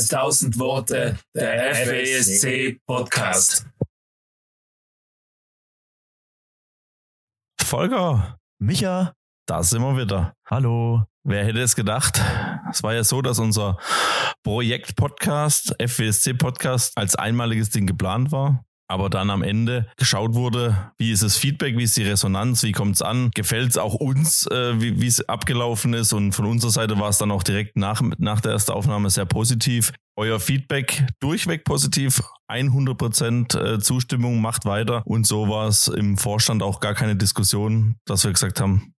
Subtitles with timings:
[0.00, 3.66] als tausend Worte, der FESC Podcast.
[7.62, 9.12] Volker, Micha,
[9.46, 10.32] da sind wir wieder.
[10.46, 11.04] hallo.
[11.22, 12.18] Wer hätte es gedacht?
[12.70, 13.76] Es war ja so, dass unser
[14.42, 18.64] Projekt-Podcast, FWSC-Podcast, als einmaliges Ding geplant war.
[18.90, 22.72] Aber dann am Ende geschaut wurde, wie ist das Feedback, wie ist die Resonanz, wie
[22.72, 26.12] kommt es an, gefällt es auch uns, äh, wie es abgelaufen ist.
[26.12, 29.26] Und von unserer Seite war es dann auch direkt nach, nach der ersten Aufnahme sehr
[29.26, 29.92] positiv.
[30.16, 35.02] Euer Feedback durchweg positiv, 100% äh, Zustimmung, macht weiter.
[35.06, 38.92] Und so war es im Vorstand auch gar keine Diskussion, dass wir gesagt haben,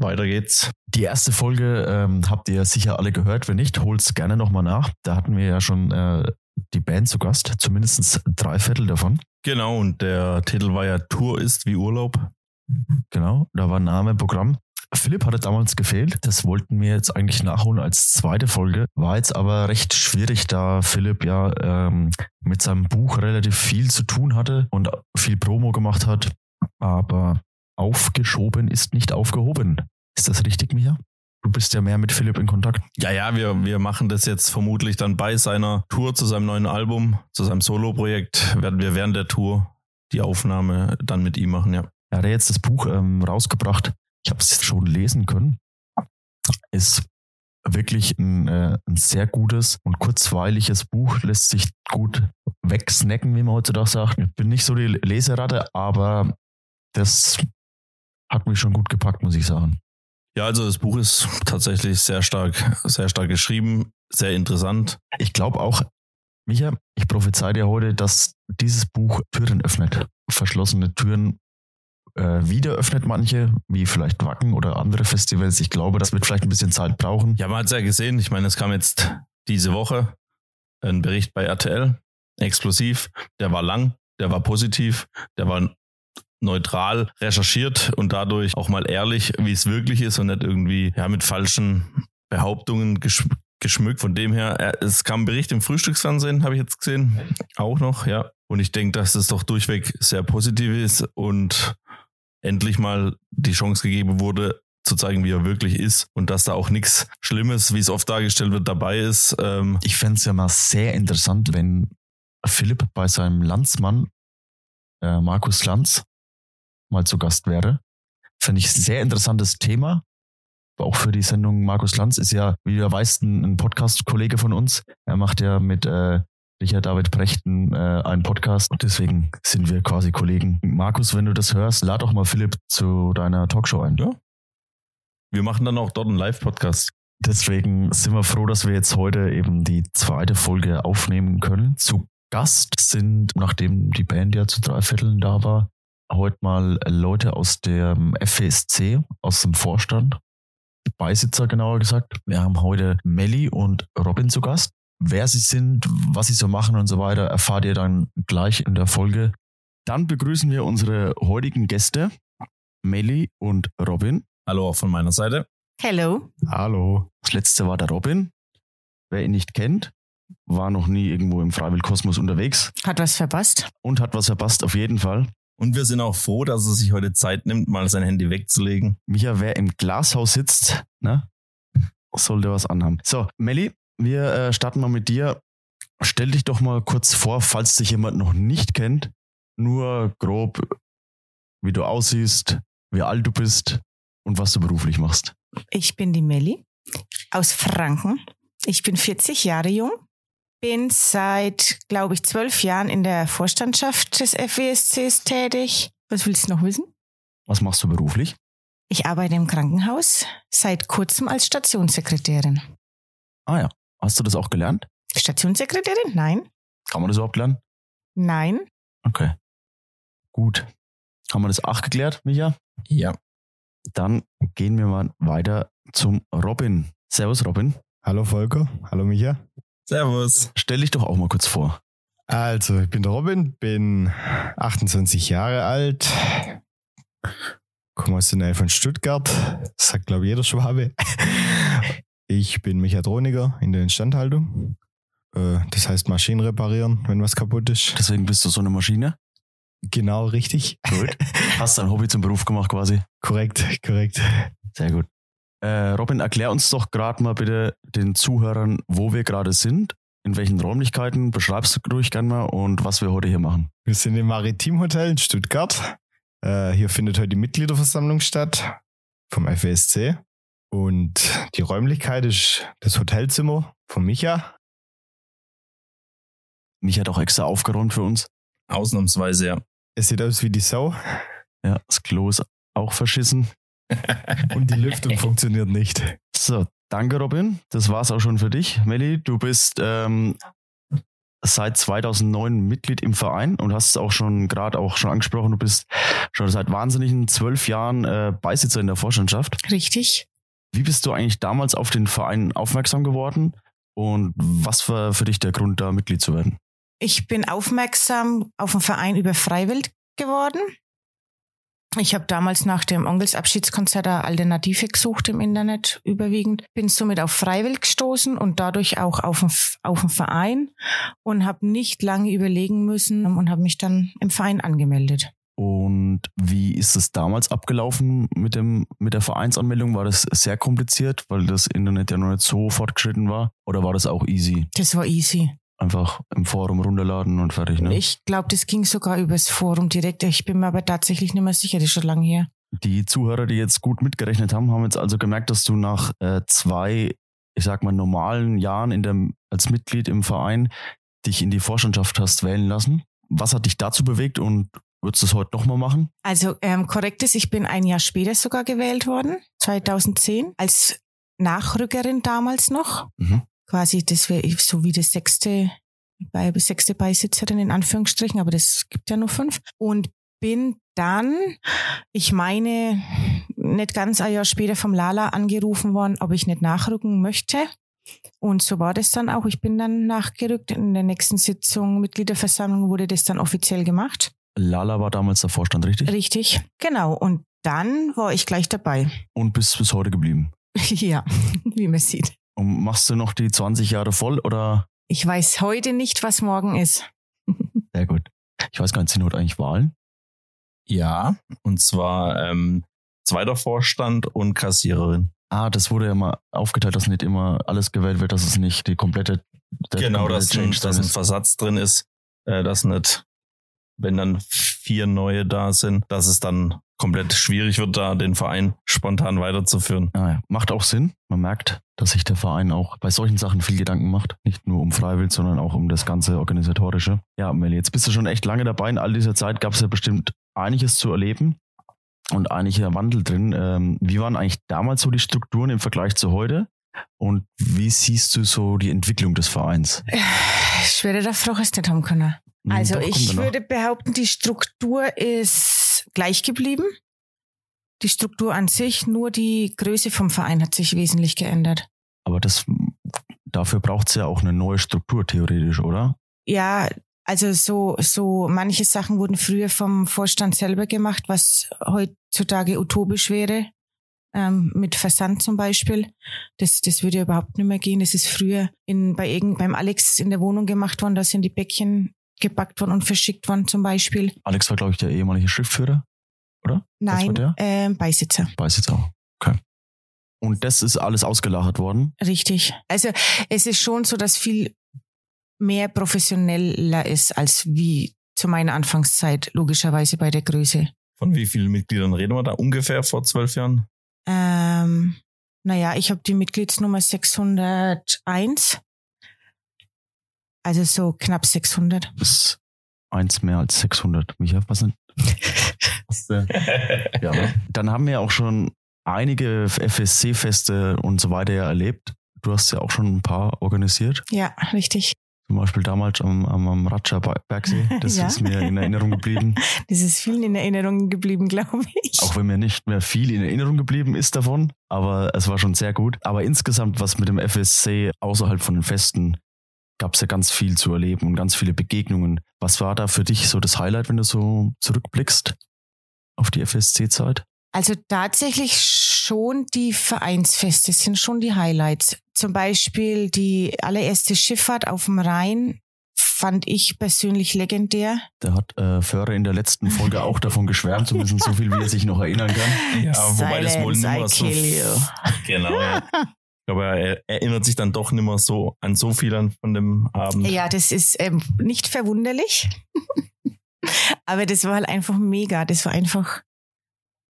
[0.00, 0.70] weiter geht's.
[0.88, 3.46] Die erste Folge ähm, habt ihr sicher alle gehört.
[3.46, 4.90] Wenn nicht, holt's gerne nochmal nach.
[5.02, 6.24] Da hatten wir ja schon äh,
[6.72, 9.20] die Band zu Gast, zumindest drei Viertel davon.
[9.44, 12.18] Genau, und der Titel war ja Tour ist wie Urlaub.
[13.10, 14.56] Genau, da war Name, Programm.
[14.94, 16.18] Philipp hatte damals gefehlt.
[16.22, 18.86] Das wollten wir jetzt eigentlich nachholen als zweite Folge.
[18.94, 22.10] War jetzt aber recht schwierig, da Philipp ja ähm,
[22.42, 26.32] mit seinem Buch relativ viel zu tun hatte und viel Promo gemacht hat.
[26.78, 27.40] Aber
[27.76, 29.80] aufgeschoben ist nicht aufgehoben.
[30.16, 30.96] Ist das richtig, Micha?
[31.44, 32.80] Du bist ja mehr mit Philipp in Kontakt.
[32.96, 36.66] Ja, ja, wir, wir machen das jetzt vermutlich dann bei seiner Tour zu seinem neuen
[36.66, 39.70] Album, zu seinem Solo-Projekt, werden wir während der Tour
[40.12, 41.86] die Aufnahme dann mit ihm machen, ja.
[42.10, 43.92] Er hat jetzt das Buch ähm, rausgebracht.
[44.24, 45.58] Ich habe es schon lesen können.
[46.70, 47.04] Ist
[47.68, 52.22] wirklich ein, äh, ein sehr gutes und kurzweiliges Buch, lässt sich gut
[52.62, 54.18] wegsnacken, wie man heutzutage sagt.
[54.18, 56.34] Ich bin nicht so die Leseratte, aber
[56.94, 57.36] das
[58.32, 59.78] hat mich schon gut gepackt, muss ich sagen.
[60.36, 62.54] Ja, also das Buch ist tatsächlich sehr stark,
[62.84, 64.98] sehr stark geschrieben, sehr interessant.
[65.18, 65.82] Ich glaube auch,
[66.46, 70.06] Micha, ich prophezei dir heute, dass dieses Buch Türen öffnet.
[70.30, 71.38] Verschlossene Türen
[72.16, 75.60] äh, wieder öffnet manche, wie vielleicht Wacken oder andere Festivals.
[75.60, 77.36] Ich glaube, das wird vielleicht ein bisschen Zeit brauchen.
[77.36, 78.18] Ja, man hat es ja gesehen.
[78.18, 79.10] Ich meine, es kam jetzt
[79.48, 80.14] diese Woche
[80.82, 81.98] ein Bericht bei RTL,
[82.40, 83.08] exklusiv.
[83.40, 85.06] Der war lang, der war positiv,
[85.38, 85.74] der war
[86.44, 91.08] neutral recherchiert und dadurch auch mal ehrlich, wie es wirklich ist und nicht irgendwie ja,
[91.08, 93.24] mit falschen Behauptungen gesch
[93.60, 94.00] geschmückt.
[94.00, 97.18] Von dem her, äh, es kam ein Bericht im Frühstücksfernsehen, habe ich jetzt gesehen,
[97.56, 98.30] auch noch, ja.
[98.46, 101.74] Und ich denke, dass es doch durchweg sehr positiv ist und
[102.42, 106.52] endlich mal die Chance gegeben wurde, zu zeigen, wie er wirklich ist und dass da
[106.52, 109.34] auch nichts Schlimmes, wie es oft dargestellt wird, dabei ist.
[109.40, 111.88] Ähm ich fände es ja mal sehr interessant, wenn
[112.46, 114.08] Philipp bei seinem Landsmann
[115.02, 116.02] äh, Markus Lanz
[116.94, 117.80] mal zu Gast wäre.
[118.42, 120.02] Finde ich ein sehr interessantes Thema.
[120.80, 124.52] Auch für die Sendung Markus Lanz ist ja, wie du weißt, ein, ein Podcast-Kollege von
[124.52, 124.82] uns.
[125.06, 126.20] Er macht ja mit äh,
[126.62, 130.58] Richard David Brechten äh, einen Podcast und deswegen sind wir quasi Kollegen.
[130.62, 133.96] Markus, wenn du das hörst, lad doch mal Philipp zu deiner Talkshow ein.
[133.98, 134.10] Ja.
[135.32, 136.90] Wir machen dann auch dort einen Live-Podcast.
[137.24, 141.76] Deswegen sind wir froh, dass wir jetzt heute eben die zweite Folge aufnehmen können.
[141.76, 145.70] Zu Gast sind, nachdem die Band ja zu drei Vierteln da war,
[146.12, 150.18] heute mal Leute aus dem FSC, aus dem Vorstand,
[150.98, 152.18] Beisitzer genauer gesagt.
[152.26, 154.72] Wir haben heute Melli und Robin zu Gast.
[155.02, 158.74] Wer sie sind, was sie so machen und so weiter, erfahrt ihr dann gleich in
[158.74, 159.32] der Folge.
[159.86, 162.10] Dann begrüßen wir unsere heutigen Gäste,
[162.84, 164.24] Melli und Robin.
[164.48, 165.46] Hallo auch von meiner Seite.
[165.80, 166.30] Hello.
[166.48, 167.10] Hallo.
[167.22, 168.30] Das letzte war der Robin.
[169.10, 169.92] Wer ihn nicht kennt,
[170.46, 172.72] war noch nie irgendwo im Freiwilligkosmos unterwegs.
[172.84, 173.68] Hat was verpasst.
[173.82, 175.26] Und hat was verpasst, auf jeden Fall.
[175.56, 178.96] Und wir sind auch froh, dass er sich heute Zeit nimmt, mal sein Handy wegzulegen.
[179.06, 181.28] Micha, wer im Glashaus sitzt, ne,
[182.14, 182.98] sollte was anhaben.
[183.04, 185.40] So, Melli, wir äh, starten mal mit dir.
[186.02, 189.10] Stell dich doch mal kurz vor, falls dich jemand noch nicht kennt.
[189.56, 190.60] Nur grob,
[191.62, 192.58] wie du aussiehst,
[192.90, 193.80] wie alt du bist
[194.26, 195.34] und was du beruflich machst.
[195.70, 196.64] Ich bin die Melli
[197.30, 198.20] aus Franken.
[198.66, 199.92] Ich bin 40 Jahre jung,
[200.64, 205.90] bin seit, glaube ich, zwölf Jahren in der Vorstandschaft des FWSCs tätig.
[206.08, 206.86] Was willst du noch wissen?
[207.46, 208.34] Was machst du beruflich?
[208.88, 212.62] Ich arbeite im Krankenhaus, seit kurzem als Stationssekretärin.
[213.44, 213.68] Ah ja,
[214.00, 214.88] hast du das auch gelernt?
[215.14, 216.14] Stationssekretärin?
[216.14, 216.48] Nein.
[216.88, 217.58] Kann man das überhaupt lernen?
[218.14, 218.60] Nein.
[219.06, 219.34] Okay.
[220.32, 220.66] Gut.
[221.30, 222.56] Haben wir das auch geklärt, Micha?
[222.88, 223.14] Ja.
[223.92, 224.22] Dann
[224.54, 226.90] gehen wir mal weiter zum Robin.
[227.12, 227.74] Servus, Robin.
[228.02, 229.36] Hallo Volker, hallo Micha.
[229.86, 230.50] Servus.
[230.56, 231.80] Stell dich doch auch mal kurz vor.
[232.26, 234.10] Also, ich bin der Robin, bin
[234.56, 236.10] 28 Jahre alt,
[237.94, 240.92] komme aus der Nähe von Stuttgart, das sagt glaube ich jeder Schwabe.
[242.26, 244.76] Ich bin Mechatroniker in der Instandhaltung.
[245.36, 247.94] Äh, Das heißt Maschinen reparieren, wenn was kaputt ist.
[247.98, 249.16] Deswegen bist du so eine Maschine.
[249.90, 250.78] Genau richtig.
[250.88, 251.14] Gut.
[251.58, 253.02] Hast dein Hobby zum Beruf gemacht quasi.
[253.20, 254.18] Korrekt, korrekt.
[254.74, 255.04] Sehr gut.
[255.64, 259.94] Äh, Robin, erklär uns doch gerade mal bitte den Zuhörern, wo wir gerade sind
[260.24, 263.70] in welchen Räumlichkeiten, beschreibst du durch gerne mal und was wir heute hier machen.
[263.84, 265.98] Wir sind im Maritim Hotel in Stuttgart.
[266.40, 268.80] Äh, hier findet heute die Mitgliederversammlung statt
[269.30, 270.18] vom FESC.
[270.72, 274.56] Und die Räumlichkeit ist das Hotelzimmer von Micha.
[276.82, 278.26] Mich hat auch extra aufgeräumt für uns.
[278.68, 279.58] Ausnahmsweise, ja.
[279.94, 280.94] Es sieht aus wie die Sau
[281.64, 282.42] Ja, das Klo ist
[282.74, 283.46] auch verschissen.
[284.54, 286.02] und die Lüftung funktioniert nicht.
[286.36, 287.60] So, danke Robin.
[287.70, 288.84] Das war's auch schon für dich.
[288.84, 290.36] Melli, du bist ähm,
[291.44, 295.58] seit 2009 Mitglied im Verein und hast es auch schon gerade auch schon angesprochen, du
[295.58, 295.86] bist
[296.32, 299.70] schon seit wahnsinnigen zwölf Jahren äh, Beisitzer in der Vorstandschaft.
[299.70, 300.26] Richtig.
[300.74, 303.54] Wie bist du eigentlich damals auf den Verein aufmerksam geworden
[303.96, 306.58] und was war für dich der Grund, da Mitglied zu werden?
[306.98, 310.60] Ich bin aufmerksam auf den Verein über Freiwild geworden.
[311.98, 317.30] Ich habe damals nach dem Onkelsabschiedskonzert eine Alternative gesucht im Internet überwiegend, bin somit auf
[317.30, 319.50] Freiwild gestoßen und dadurch auch auf den,
[319.82, 320.70] auf den Verein
[321.22, 325.32] und habe nicht lange überlegen müssen und habe mich dann im Verein angemeldet.
[325.56, 329.94] Und wie ist es damals abgelaufen mit, dem, mit der Vereinsanmeldung?
[329.94, 333.52] War das sehr kompliziert, weil das Internet ja noch nicht so fortgeschritten war?
[333.64, 334.66] Oder war das auch easy?
[334.74, 335.52] Das war easy.
[335.76, 337.96] Einfach im Forum runterladen und fertig, ne?
[337.96, 340.22] Ich glaube, das ging sogar übers Forum direkt.
[340.22, 342.48] Ich bin mir aber tatsächlich nicht mehr sicher, das ist schon lange her.
[342.82, 346.42] Die Zuhörer, die jetzt gut mitgerechnet haben, haben jetzt also gemerkt, dass du nach äh,
[346.46, 347.14] zwei,
[347.56, 349.14] ich sag mal, normalen Jahren in der,
[349.50, 350.68] als Mitglied im Verein
[351.26, 353.02] dich in die Vorstandschaft hast wählen lassen.
[353.28, 354.68] Was hat dich dazu bewegt und
[355.02, 356.10] würdest du es heute nochmal machen?
[356.22, 361.00] Also ähm, korrekt ist, ich bin ein Jahr später sogar gewählt worden, 2010, als
[361.38, 363.08] Nachrückerin damals noch.
[363.16, 363.42] Mhm.
[363.66, 365.70] Quasi, das wäre so wie das sechste,
[366.32, 369.60] bei, sechste Beisitzerin in Anführungsstrichen, aber das gibt ja nur fünf.
[369.78, 371.34] Und bin dann,
[372.12, 373.02] ich meine,
[373.56, 377.56] nicht ganz ein Jahr später vom Lala angerufen worden, ob ich nicht nachrücken möchte.
[378.38, 379.46] Und so war das dann auch.
[379.46, 380.70] Ich bin dann nachgerückt.
[380.70, 384.32] In der nächsten Sitzung Mitgliederversammlung wurde das dann offiziell gemacht.
[384.58, 386.12] Lala war damals der Vorstand, richtig?
[386.12, 387.14] Richtig, genau.
[387.14, 389.10] Und dann war ich gleich dabei.
[389.32, 390.52] Und bist bis heute geblieben.
[390.76, 391.24] ja,
[391.64, 392.34] wie man sieht.
[392.56, 394.86] Und machst du noch die 20 Jahre voll oder?
[395.08, 397.10] Ich weiß heute nicht, was morgen ist.
[397.94, 398.28] Sehr gut.
[398.72, 399.94] Ich weiß gar nicht, sind heute eigentlich Wahlen?
[400.86, 402.84] Ja, und zwar ähm,
[403.26, 405.30] zweiter Vorstand und Kassiererin.
[405.50, 408.86] Ah, das wurde ja mal aufgeteilt, dass nicht immer alles gewählt wird, dass es nicht
[408.86, 409.44] die komplette.
[409.90, 411.12] genau, komplette dass, ein, Change dass drin ein ist.
[411.12, 412.06] Versatz drin ist,
[412.46, 413.24] äh, dass nicht,
[413.96, 418.74] wenn dann vier neue da sind, dass es dann komplett schwierig wird, da den Verein
[418.84, 420.10] spontan weiterzuführen.
[420.14, 420.40] Ah, ja.
[420.48, 421.12] Macht auch Sinn.
[421.28, 424.36] Man merkt, dass sich der Verein auch bei solchen Sachen viel Gedanken macht.
[424.44, 427.20] Nicht nur um Freiwild, sondern auch um das ganze Organisatorische.
[427.36, 428.90] Ja, Melli, jetzt bist du schon echt lange dabei.
[428.90, 431.56] In all dieser Zeit gab es ja bestimmt einiges zu erleben
[432.30, 433.54] und einiger Wandel drin.
[433.56, 436.68] Ähm, wie waren eigentlich damals so die Strukturen im Vergleich zu heute?
[437.18, 440.04] Und wie siehst du so die Entwicklung des Vereins?
[440.84, 442.36] Schwerer der Frage ist nicht haben können.
[442.66, 446.84] Hm, Also doch, ich würde behaupten, die Struktur ist gleich geblieben.
[448.02, 451.88] Die Struktur an sich, nur die Größe vom Verein hat sich wesentlich geändert.
[452.26, 452.64] Aber das,
[453.44, 456.16] dafür braucht es ja auch eine neue Struktur theoretisch, oder?
[456.46, 456.88] Ja,
[457.24, 463.70] also so, so manche Sachen wurden früher vom Vorstand selber gemacht, was heutzutage utopisch wäre.
[464.36, 466.12] Ähm, mit Versand zum Beispiel.
[466.58, 468.00] Das, das würde ja überhaupt nicht mehr gehen.
[468.00, 471.14] Das ist früher in, bei irgend, beim Alex in der Wohnung gemacht worden.
[471.14, 474.32] Da sind die Päckchen gepackt worden und verschickt worden zum Beispiel.
[474.44, 476.04] Alex war, glaube ich, der ehemalige Schriftführer,
[476.64, 476.86] oder?
[477.00, 478.48] Nein, ähm, Beisitzer.
[478.56, 479.12] Beisitzer.
[479.40, 479.58] Okay.
[480.40, 482.14] Und das ist alles ausgelagert worden.
[482.24, 482.72] Richtig.
[482.88, 483.10] Also
[483.48, 484.74] es ist schon so, dass viel
[485.58, 490.88] mehr professioneller ist als wie zu meiner Anfangszeit, logischerweise bei der Größe.
[491.18, 493.86] Von wie vielen Mitgliedern reden wir da ungefähr vor zwölf Jahren?
[494.26, 495.16] Ähm,
[495.62, 498.80] naja, ich habe die Mitgliedsnummer 601.
[500.64, 502.12] Also so knapp 600.
[502.16, 502.58] Das ist
[503.12, 504.34] eins mehr als 600.
[504.40, 504.94] Micha, was sind?
[507.22, 507.54] Ja, ne?
[507.70, 508.70] Dann haben wir auch schon
[509.04, 512.12] einige FSC-Feste und so weiter ja erlebt.
[512.42, 514.22] Du hast ja auch schon ein paar organisiert.
[514.30, 515.12] Ja, richtig.
[515.48, 517.86] Zum Beispiel damals am, am, am Ratscher Ber- Bergsee.
[518.00, 518.26] Das Ja.
[518.26, 519.54] ist mir in Erinnerung geblieben.
[519.88, 522.22] Das ist vielen in Erinnerung geblieben, glaube ich.
[522.22, 524.72] Auch wenn mir nicht mehr viel in Erinnerung geblieben ist davon.
[524.88, 526.16] Aber es war schon sehr gut.
[526.22, 529.36] Aber insgesamt, was mit dem FSC außerhalb von den Festen,
[529.98, 532.40] gab es ja ganz viel zu erleben und ganz viele Begegnungen.
[532.60, 535.54] Was war da für dich so das Highlight, wenn du so zurückblickst
[536.36, 537.44] auf die FSC-Zeit?
[537.72, 542.18] Also tatsächlich schon die Vereinsfeste sind schon die Highlights.
[542.34, 545.80] Zum Beispiel die allererste Schifffahrt auf dem Rhein
[546.16, 548.18] fand ich persönlich legendär.
[548.40, 551.80] Da hat äh, Föhrer in der letzten Folge auch davon geschwärmt, zumindest so viel, wie
[551.80, 553.02] er sich noch erinnern kann.
[553.02, 555.00] Ja, wobei das wohl Silence, nur so.
[555.46, 556.02] Genau, ja.
[556.66, 560.08] Glaube, er erinnert sich dann doch nicht mehr so an so viel an von dem
[560.12, 560.48] Abend.
[560.48, 562.68] Ja, das ist ähm, nicht verwunderlich.
[564.26, 565.64] Aber das war halt einfach mega.
[565.64, 566.42] Das war einfach,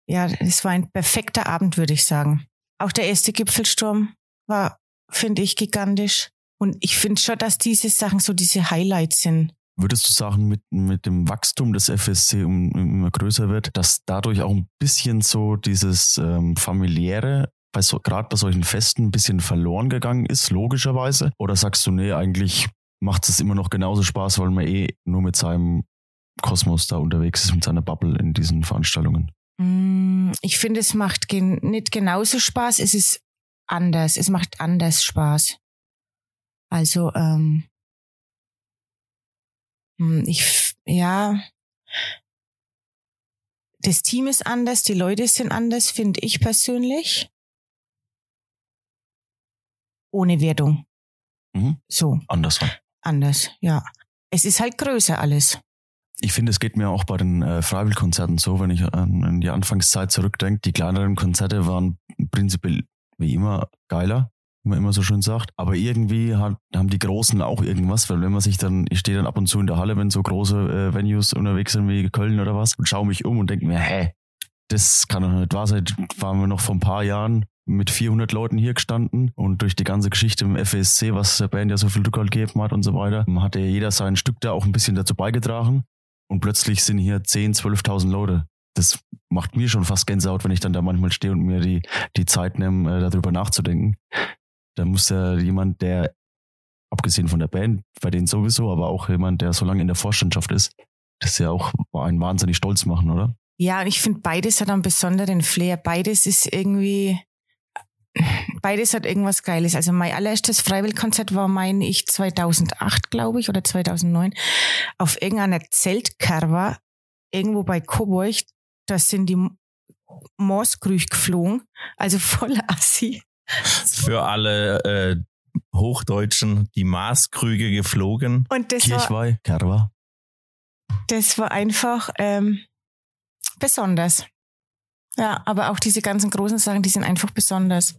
[0.09, 2.47] ja, das war ein perfekter Abend, würde ich sagen.
[2.81, 4.15] Auch der erste Gipfelsturm
[4.49, 4.79] war,
[5.11, 6.31] finde ich, gigantisch.
[6.61, 9.55] Und ich finde schon, dass diese Sachen so diese Highlights sind.
[9.77, 14.43] Würdest du sagen, mit, mit dem Wachstum des FSC um, immer größer wird, dass dadurch
[14.43, 19.41] auch ein bisschen so dieses ähm, familiäre, bei so, gerade bei solchen Festen, ein bisschen
[19.41, 21.33] verloren gegangen ist, logischerweise?
[21.39, 22.69] Oder sagst du, nee, eigentlich
[23.01, 25.85] macht es immer noch genauso Spaß, weil man eh nur mit seinem
[26.43, 29.31] Kosmos da unterwegs ist, mit seiner Bubble in diesen Veranstaltungen?
[29.61, 33.23] Mm, Ich finde, es macht gen nicht genauso Spaß, es ist
[33.67, 34.17] anders.
[34.17, 35.59] Es macht anders Spaß.
[36.71, 37.65] Also, ähm,
[39.99, 41.41] hm, ich, ja,
[43.83, 47.30] das Team ist anders, die Leute sind anders, finde ich persönlich.
[50.13, 50.85] Ohne Wertung.
[51.55, 51.77] Mhm.
[51.89, 52.69] So, Andersrum.
[53.03, 53.83] anders, ja.
[54.31, 55.59] Es ist halt größer alles.
[56.21, 59.41] Ich finde, es geht mir auch bei den äh, Freiwilligkonzerten so, wenn ich an, an
[59.41, 60.61] die Anfangszeit zurückdenke.
[60.61, 61.99] Die kleineren Konzerte waren
[62.31, 62.85] prinzipiell
[63.19, 64.31] wie immer geiler,
[64.63, 65.51] wie man immer so schön sagt.
[65.57, 69.17] Aber irgendwie hat, haben die Großen auch irgendwas, weil wenn man sich dann, ich stehe
[69.17, 72.09] dann ab und zu in der Halle, wenn so große äh, Venues unterwegs sind wie
[72.11, 74.13] Köln oder was und schaue mich um und denke mir, hä,
[74.69, 75.85] das kann doch nicht wahr sein.
[76.19, 79.85] Waren wir noch vor ein paar Jahren mit 400 Leuten hier gestanden und durch die
[79.85, 82.95] ganze Geschichte im FESC, was der Band ja so viel Rückhalt gegeben hat und so
[82.95, 85.85] weiter, hat ja jeder sein Stück da auch ein bisschen dazu beigetragen
[86.29, 88.47] und plötzlich sind hier 10, 12.000 Leute.
[88.75, 89.01] Das
[89.31, 91.83] macht mir schon fast Gänsehaut, wenn ich dann da manchmal stehe und mir die,
[92.17, 93.97] die Zeit nehme, äh, darüber nachzudenken.
[94.77, 96.15] Da muss ja jemand, der,
[96.93, 99.97] abgesehen von der Band, bei denen sowieso, aber auch jemand, der so lange in der
[99.97, 100.73] Vorstandschaft ist,
[101.21, 103.35] das ja auch einen wahnsinnig stolz machen, oder?
[103.59, 105.77] Ja, und ich finde, beides hat einen besonderen Flair.
[105.77, 107.21] Beides ist irgendwie,
[108.63, 109.75] beides hat irgendwas Geiles.
[109.75, 114.35] Also mein allererstes Freiwilligkonzert war, meine ich, 2008, glaube ich, oder 2009,
[114.99, 116.79] auf irgendeiner Zeltkarwa,
[117.33, 118.37] irgendwo bei Coburg.
[118.87, 119.49] Da sind die
[120.37, 121.63] Mooskrüch geflogen,
[121.97, 123.23] also voller Assi.
[123.47, 125.17] Für alle äh,
[125.75, 128.47] Hochdeutschen die Maßkrüge geflogen.
[128.49, 129.93] Und das war, Kirchweih, Kerwa.
[131.09, 132.65] das war einfach ähm,
[133.59, 134.25] besonders.
[135.21, 137.95] Ja, aber auch diese ganzen großen Sachen, die sind einfach besonders.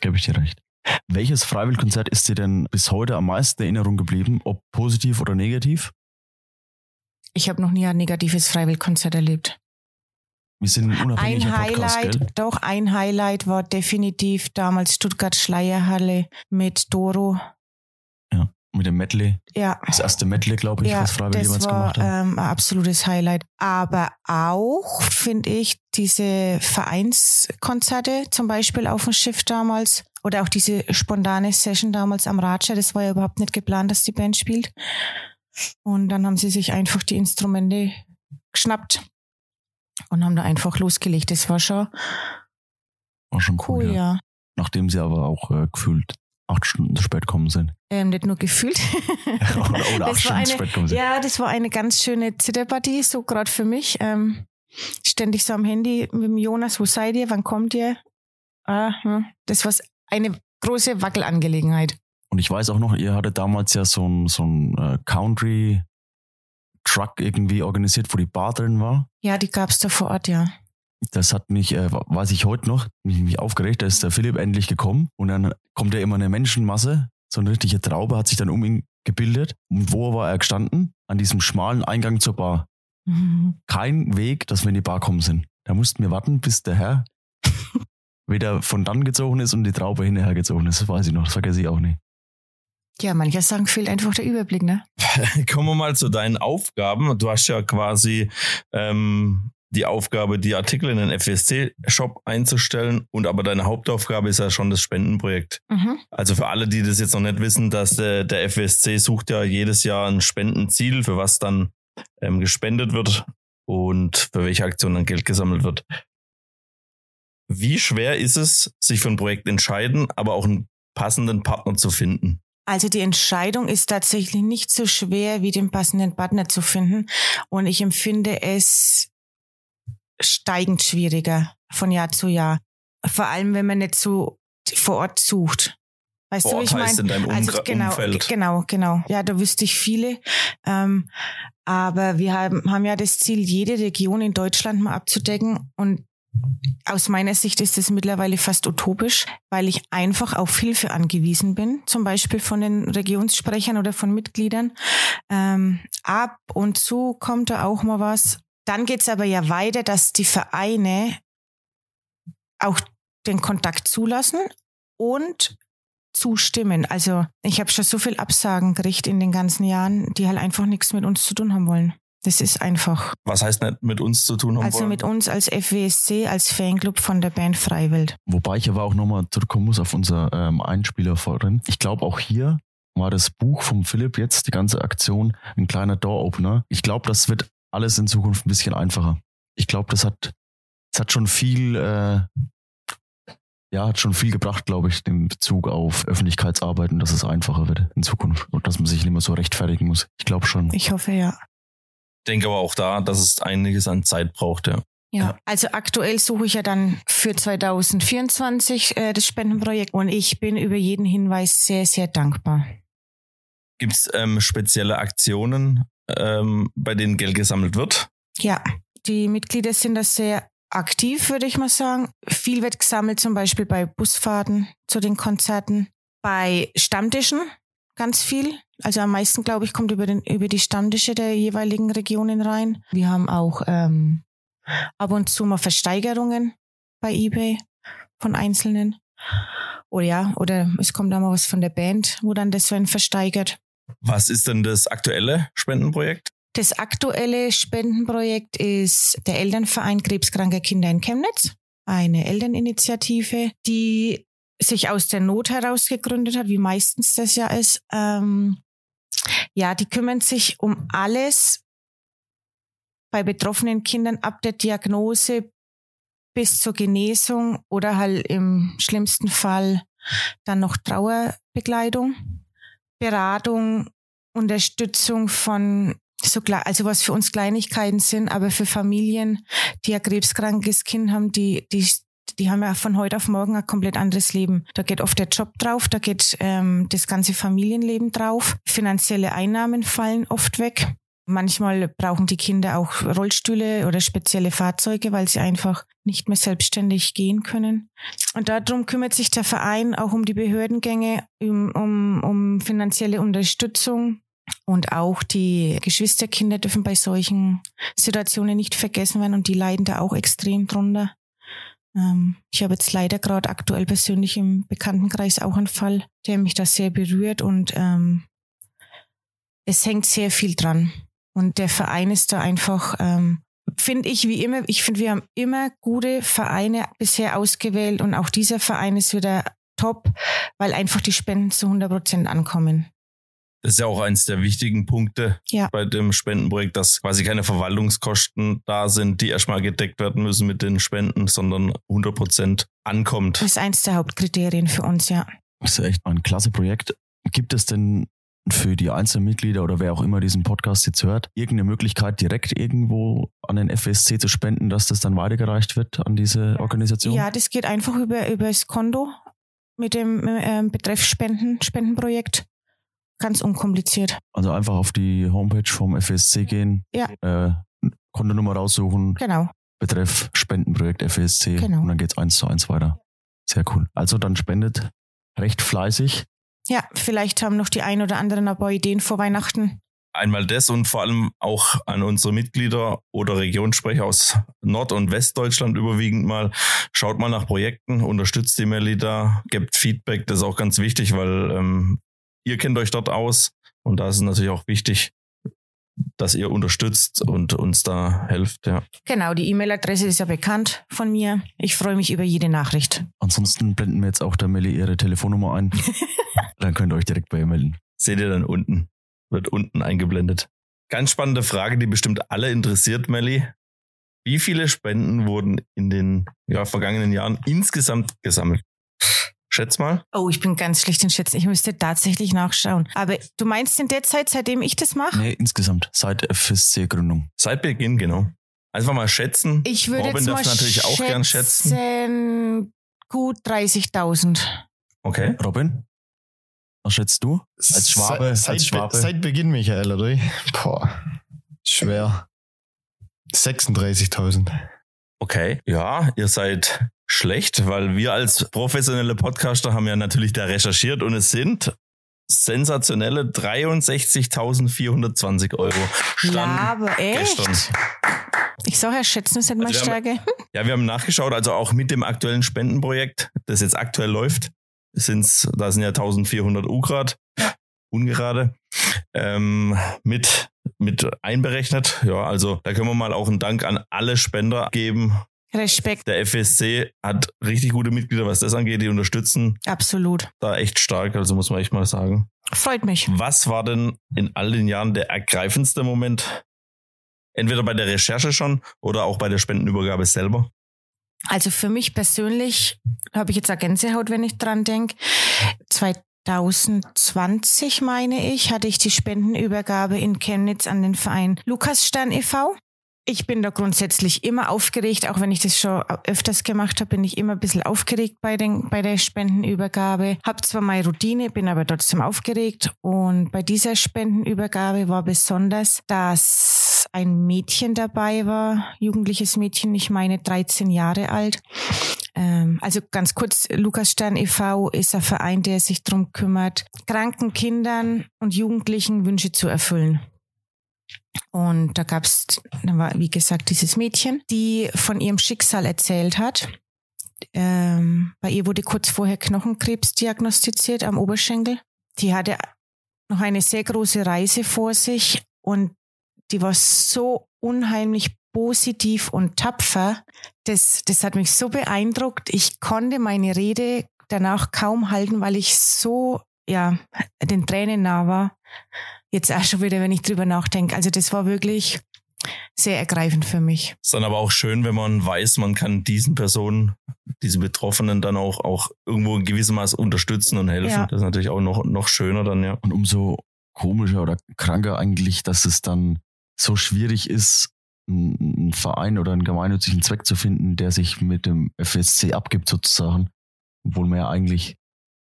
[0.00, 0.60] Gebe ich dir recht.
[1.08, 5.34] Welches Freiwilligkonzert ist dir denn bis heute am meisten in Erinnerung geblieben, ob positiv oder
[5.34, 5.92] negativ?
[7.32, 9.58] Ich habe noch nie ein negatives Freiwilligkonzert erlebt.
[10.60, 12.28] Wir sind ein Ein unabhängiger Podcast, Highlight, gell?
[12.34, 17.40] doch ein Highlight war definitiv damals Stuttgart Schleierhalle mit Doro.
[18.76, 19.38] Mit dem Medley.
[19.54, 22.04] Ja, Das erste Medley, glaube ich, ja was Freiwillig jemals gemacht hat.
[22.04, 23.44] ähm, ein absolutes Highlight.
[23.58, 30.84] Aber auch finde ich diese Vereinskonzerte, zum Beispiel auf dem Schiff damals oder auch diese
[30.92, 34.72] spontane Session damals am Ratscher, das war ja überhaupt nicht geplant, dass die Band spielt.
[35.84, 37.92] Und dann haben sie sich einfach die Instrumente
[38.52, 39.02] geschnappt
[40.10, 41.30] und haben da einfach losgelegt.
[41.30, 41.88] Das war schon
[43.30, 43.92] War schon cool, cool, ja.
[43.92, 44.18] ja.
[44.58, 46.14] Nachdem sie aber auch äh, gefühlt
[46.48, 47.72] acht Stunden zu spät kommen sind.
[47.90, 48.78] Ähm, nicht nur gefühlt.
[49.56, 50.98] oder oder acht Stunden zu spät kommen sind.
[50.98, 53.96] Ja, das war eine ganz schöne Zitterpartie, so gerade für mich.
[54.00, 54.46] Ähm,
[55.06, 57.96] ständig so am Handy mit dem Jonas, wo seid ihr, wann kommt ihr?
[58.64, 59.26] Ah, hm.
[59.46, 59.72] Das war
[60.08, 61.96] eine große Wackelangelegenheit.
[62.28, 65.84] Und ich weiß auch noch, ihr hattet damals ja so ein, so ein äh, Country-Truck
[67.20, 69.08] irgendwie organisiert, wo die Bar drin war.
[69.22, 70.46] Ja, die gab's da vor Ort, ja.
[71.12, 74.36] Das hat mich, äh, weiß ich heute noch, mich, mich aufgeregt, da ist der Philipp
[74.36, 78.38] endlich gekommen und dann kommt ja immer eine Menschenmasse, so eine richtige Traube hat sich
[78.38, 79.56] dann um ihn gebildet.
[79.70, 80.94] Und wo war er gestanden?
[81.08, 82.66] An diesem schmalen Eingang zur Bar.
[83.06, 83.60] Mhm.
[83.66, 85.46] Kein Weg, dass wir in die Bar kommen sind.
[85.64, 87.04] Da mussten wir warten, bis der Herr
[88.26, 90.80] wieder von dann gezogen ist und die Traube hinterher gezogen ist.
[90.80, 91.98] Das weiß ich noch, das vergesse ich auch nicht.
[93.02, 94.82] Ja, mancher sagen, fehlt einfach der Überblick, ne?
[95.52, 97.18] Kommen wir mal zu deinen Aufgaben.
[97.18, 98.30] Du hast ja quasi
[98.72, 104.50] ähm, die Aufgabe, die Artikel in den FSC-Shop einzustellen und aber deine Hauptaufgabe ist ja
[104.50, 105.60] schon das Spendenprojekt.
[105.68, 105.98] Mhm.
[106.10, 109.42] Also für alle, die das jetzt noch nicht wissen, dass der, der FSC sucht ja
[109.42, 111.70] jedes Jahr ein Spendenziel, für was dann
[112.22, 113.26] ähm, gespendet wird
[113.66, 115.84] und für welche Aktion dann Geld gesammelt wird.
[117.48, 121.90] Wie schwer ist es, sich für ein Projekt entscheiden, aber auch einen passenden Partner zu
[121.90, 122.40] finden?
[122.68, 127.06] Also die Entscheidung ist tatsächlich nicht so schwer, wie den passenden Partner zu finden.
[127.48, 129.08] Und ich empfinde es
[130.20, 132.60] steigend schwieriger von Jahr zu Jahr.
[133.06, 134.38] Vor allem, wenn man nicht so
[134.74, 135.76] vor Ort sucht.
[136.30, 137.00] Weißt Vor du, wie Ort ich meine?
[137.00, 138.28] in deinem Also genau, Umfeld.
[138.28, 139.02] genau, genau.
[139.08, 140.18] Ja, da wüsste ich viele.
[140.66, 141.08] Ähm,
[141.64, 145.70] aber wir haben, haben ja das Ziel, jede Region in Deutschland mal abzudecken.
[145.76, 146.04] Und
[146.84, 151.82] aus meiner Sicht ist es mittlerweile fast utopisch, weil ich einfach auf Hilfe angewiesen bin,
[151.86, 154.72] zum Beispiel von den Regionssprechern oder von Mitgliedern.
[155.30, 158.40] Ähm, ab und zu kommt da auch mal was.
[158.66, 161.16] Dann geht's aber ja weiter, dass die Vereine
[162.58, 162.80] auch
[163.26, 164.40] den Kontakt zulassen
[164.98, 165.56] und
[166.12, 166.86] zustimmen.
[166.86, 170.66] Also ich habe schon so viel Absagen gekriegt in den ganzen Jahren, die halt einfach
[170.66, 171.94] nichts mit uns zu tun haben wollen.
[172.24, 173.14] Das ist einfach.
[173.24, 174.88] Was heißt nicht mit uns zu tun haben Also wollen?
[174.88, 178.16] mit uns als FWSC, als Fanclub von der Band Freiwild.
[178.26, 181.60] Wobei ich aber auch nochmal zurückkommen muss auf unser ähm, Einspieler vorhin.
[181.68, 182.58] Ich glaube auch hier
[182.96, 186.64] war das Buch vom Philipp jetzt, die ganze Aktion, ein kleiner Door-Opener.
[186.68, 189.18] Ich glaube, das wird alles in Zukunft ein bisschen einfacher.
[189.56, 190.32] Ich glaube, das hat,
[190.92, 192.20] das hat schon viel, äh,
[193.72, 197.88] ja, hat schon viel gebracht, glaube ich, in Bezug auf Öffentlichkeitsarbeiten, dass es einfacher wird
[197.94, 200.08] in Zukunft und dass man sich nicht mehr so rechtfertigen muss.
[200.18, 200.72] Ich glaube schon.
[200.72, 201.38] Ich hoffe ja.
[202.26, 204.82] denke aber auch da, dass es einiges an Zeit braucht, ja.
[205.12, 210.56] Ja, also aktuell suche ich ja dann für 2024 äh, das Spendenprojekt und ich bin
[210.56, 212.66] über jeden Hinweis sehr, sehr dankbar.
[213.78, 215.84] Gibt es ähm, spezielle Aktionen,
[216.16, 218.08] ähm, bei denen Geld gesammelt wird?
[218.38, 218.62] Ja,
[219.06, 222.10] die Mitglieder sind da sehr aktiv, würde ich mal sagen.
[222.26, 225.88] Viel wird gesammelt, zum Beispiel bei Busfahrten zu den Konzerten,
[226.22, 227.40] bei Stammtischen
[227.96, 228.54] ganz viel.
[228.82, 232.82] Also am meisten, glaube ich, kommt über, den, über die Stammtische der jeweiligen Regionen rein.
[232.90, 234.22] Wir haben auch ähm,
[234.98, 236.52] ab und zu mal Versteigerungen
[237.00, 237.58] bei eBay
[238.20, 238.96] von Einzelnen.
[239.88, 242.86] Oder ja, oder es kommt auch mal was von der Band, wo dann das Sven
[242.86, 243.58] versteigert.
[244.00, 246.30] Was ist denn das aktuelle Spendenprojekt?
[246.54, 251.54] Das aktuelle Spendenprojekt ist der Elternverein Krebskranke Kinder in Chemnitz,
[251.86, 254.26] eine Elterninitiative, die
[254.60, 257.82] sich aus der Not heraus gegründet hat, wie meistens das ja ist.
[257.92, 258.62] Ähm,
[259.54, 261.62] ja, die kümmern sich um alles
[263.12, 265.50] bei betroffenen Kindern ab der Diagnose
[266.34, 269.82] bis zur Genesung oder halt im schlimmsten Fall
[270.44, 272.35] dann noch Trauerbegleitung,
[272.98, 273.88] Beratung,
[274.34, 279.46] Unterstützung von so klar, also was für uns Kleinigkeiten sind, aber für Familien,
[279.84, 281.86] die ein krebskrankes Kind haben, die, die,
[282.38, 284.64] die haben ja von heute auf morgen ein komplett anderes Leben.
[284.74, 288.56] Da geht oft der Job drauf, da geht ähm, das ganze Familienleben drauf.
[288.66, 290.94] Finanzielle Einnahmen fallen oft weg.
[291.28, 297.14] Manchmal brauchen die Kinder auch Rollstühle oder spezielle Fahrzeuge, weil sie einfach nicht mehr selbstständig
[297.14, 297.90] gehen können.
[298.34, 304.20] Und darum kümmert sich der Verein auch um die Behördengänge, um, um, um finanzielle Unterstützung.
[304.64, 307.60] Und auch die Geschwisterkinder dürfen bei solchen
[307.98, 311.16] Situationen nicht vergessen werden und die leiden da auch extrem drunter.
[311.96, 316.54] Ähm, ich habe jetzt leider gerade aktuell persönlich im Bekanntenkreis auch einen Fall, der mich
[316.54, 318.22] da sehr berührt und ähm,
[319.68, 320.92] es hängt sehr viel dran.
[321.36, 323.42] Und der Verein ist da einfach, ähm,
[323.76, 328.30] finde ich wie immer, ich finde, wir haben immer gute Vereine bisher ausgewählt und auch
[328.30, 329.44] dieser Verein ist wieder
[329.78, 330.08] top,
[330.58, 332.86] weil einfach die Spenden zu 100 Prozent ankommen.
[333.62, 335.68] Das ist ja auch eins der wichtigen Punkte Ja.
[335.72, 340.62] bei dem Spendenprojekt, dass quasi keine Verwaltungskosten da sind, die erstmal gedeckt werden müssen mit
[340.62, 343.38] den Spenden, sondern 100 Prozent ankommt.
[343.42, 345.26] Das ist eins der Hauptkriterien für uns, ja.
[345.60, 346.94] Das ist ja echt ein klasse Projekt.
[347.32, 348.06] Gibt es denn
[348.50, 352.56] für die einzelnen Mitglieder oder wer auch immer diesen Podcast jetzt hört, irgendeine Möglichkeit, direkt
[352.58, 357.14] irgendwo an den FSC zu spenden, dass das dann weitergereicht wird an diese Organisation?
[357.14, 359.08] Ja, das geht einfach über, über das Konto
[359.76, 362.46] mit dem ähm, Betreff Spenden, Spendenprojekt.
[363.18, 364.18] Ganz unkompliziert.
[364.32, 367.08] Also einfach auf die Homepage vom FSC gehen, Ja.
[367.22, 367.52] äh,
[368.12, 369.48] Kontonummer raussuchen, Genau.
[369.80, 371.80] Betreff Spendenprojekt FSC Genau.
[371.80, 373.00] und dann geht's eins zu eins weiter.
[373.48, 373.86] Sehr cool.
[373.94, 374.90] Also dann spendet
[375.38, 376.24] recht fleißig.
[376.68, 379.80] Ja, vielleicht haben noch die ein oder anderen ein paar Ideen vor Weihnachten.
[380.12, 385.76] Einmal das und vor allem auch an unsere Mitglieder oder Regionssprecher aus Nord- und Westdeutschland
[385.76, 386.50] überwiegend mal.
[386.92, 391.14] Schaut mal nach Projekten, unterstützt die Melli da, gebt Feedback, das ist auch ganz wichtig,
[391.14, 391.98] weil ähm,
[392.44, 393.52] ihr kennt euch dort aus
[393.84, 395.12] und da ist es natürlich auch wichtig,
[396.16, 398.82] dass ihr unterstützt und uns da helft, ja.
[399.04, 401.42] Genau, die E-Mail-Adresse ist ja bekannt von mir.
[401.58, 403.04] Ich freue mich über jede Nachricht.
[403.18, 405.70] Ansonsten blenden wir jetzt auch der Melli ihre Telefonnummer ein.
[406.58, 407.76] dann könnt ihr euch direkt bei ihr melden.
[407.96, 408.88] Seht ihr dann unten,
[409.30, 410.48] wird unten eingeblendet.
[410.88, 413.46] Ganz spannende Frage, die bestimmt alle interessiert, Melli.
[414.24, 418.62] Wie viele Spenden wurden in den ja, vergangenen Jahren insgesamt gesammelt?
[419.56, 420.04] Schätz mal.
[420.12, 421.38] Oh, ich bin ganz schlecht in Schätzen.
[421.38, 422.90] Ich müsste tatsächlich nachschauen.
[422.94, 425.16] Aber du meinst in der Zeit, seitdem ich das mache?
[425.16, 427.30] Nee, insgesamt, seit FSC-Gründung.
[427.40, 428.26] Seit Beginn, genau.
[428.72, 429.62] Einfach mal schätzen.
[429.66, 432.70] Ich würde Robin jetzt darf mal natürlich auch gern schätzen.
[433.08, 434.46] Gut 30.000.
[435.02, 435.34] Okay.
[435.42, 435.86] Robin?
[436.84, 437.40] Was schätzt du?
[437.56, 438.94] Als Schwabe, Seit, als Schwabe.
[438.94, 440.18] seit Beginn, Michael, oder?
[440.52, 441.02] Boah,
[441.64, 442.28] schwer.
[443.34, 444.50] 36.000.
[445.18, 451.02] Okay, ja, ihr seid schlecht, weil wir als professionelle Podcaster haben ja natürlich da recherchiert
[451.02, 451.72] und es sind
[452.30, 455.72] sensationelle 63.420 Euro.
[456.16, 457.36] Stand ja, aber echt?
[457.36, 457.56] gestern.
[458.64, 460.18] Ich sage ja, schätzen ist nicht Also haben- Stärke.
[460.52, 464.48] Ja, wir haben nachgeschaut, also auch mit dem aktuellen Spendenprojekt, das jetzt aktuell läuft,
[464.94, 467.16] sind's, da sind ja 1400 U-Grad,
[467.90, 468.54] ungerade,
[469.14, 472.02] ähm, mit, mit einberechnet.
[472.04, 475.16] Ja, also da können wir mal auch einen Dank an alle Spender geben.
[475.54, 480.28] Respekt, Der FSC hat richtig gute Mitglieder, was das angeht, die unterstützen absolut.
[480.40, 482.28] da echt stark, also muss man echt mal sagen.
[482.52, 483.08] Freut mich.
[483.10, 486.44] Was war denn in all den Jahren der ergreifendste Moment?
[487.34, 490.50] Entweder bei der Recherche schon oder auch bei der Spendenübergabe selber?
[491.28, 492.78] Also für mich persönlich
[493.14, 494.94] habe ich jetzt eine Gänsehaut, wenn ich dran denke.
[496.26, 502.56] 2020, meine ich, hatte ich die Spendenübergabe in Chemnitz an den Verein Lukasstern e.V.
[503.08, 507.04] Ich bin da grundsätzlich immer aufgeregt, auch wenn ich das schon öfters gemacht habe, bin
[507.04, 510.18] ich immer ein bisschen aufgeregt bei, den, bei der Spendenübergabe.
[510.26, 512.72] Hab zwar meine Routine, bin aber trotzdem aufgeregt.
[512.80, 520.18] Und bei dieser Spendenübergabe war besonders, dass ein Mädchen dabei war, jugendliches Mädchen, ich meine
[520.18, 521.40] 13 Jahre alt.
[522.16, 524.70] Ähm, also ganz kurz, Lukas Stern e.V.
[524.70, 530.00] ist ein Verein, der sich darum kümmert, kranken Kindern und Jugendlichen Wünsche zu erfüllen.
[531.30, 536.48] Und da da war wie gesagt dieses Mädchen, die von ihrem Schicksal erzählt hat.
[537.34, 541.60] Ähm, bei ihr wurde kurz vorher Knochenkrebs diagnostiziert am Oberschenkel.
[541.98, 542.38] Die hatte
[543.10, 545.72] noch eine sehr große Reise vor sich und
[546.30, 550.04] die war so unheimlich positiv und tapfer.
[550.44, 552.28] Das, das hat mich so beeindruckt.
[552.34, 556.78] Ich konnte meine Rede danach kaum halten, weil ich so, ja,
[557.22, 558.36] den Tränen nah war.
[559.10, 560.76] Jetzt auch schon wieder, wenn ich drüber nachdenke.
[560.76, 561.80] Also das war wirklich
[562.54, 563.74] sehr ergreifend für mich.
[563.82, 566.74] Ist dann aber auch schön, wenn man weiß, man kann diesen Personen,
[567.22, 570.68] diese Betroffenen dann auch, auch irgendwo in gewissem Maß unterstützen und helfen.
[570.72, 570.86] Ja.
[570.86, 572.58] Das ist natürlich auch noch, noch schöner dann, ja.
[572.60, 573.16] Und umso
[573.54, 576.00] komischer oder kranker eigentlich, dass es dann
[576.38, 577.55] so schwierig ist,
[577.88, 583.08] einen Verein oder einen gemeinnützigen Zweck zu finden, der sich mit dem FSC abgibt sozusagen.
[583.66, 584.56] Obwohl man ja eigentlich,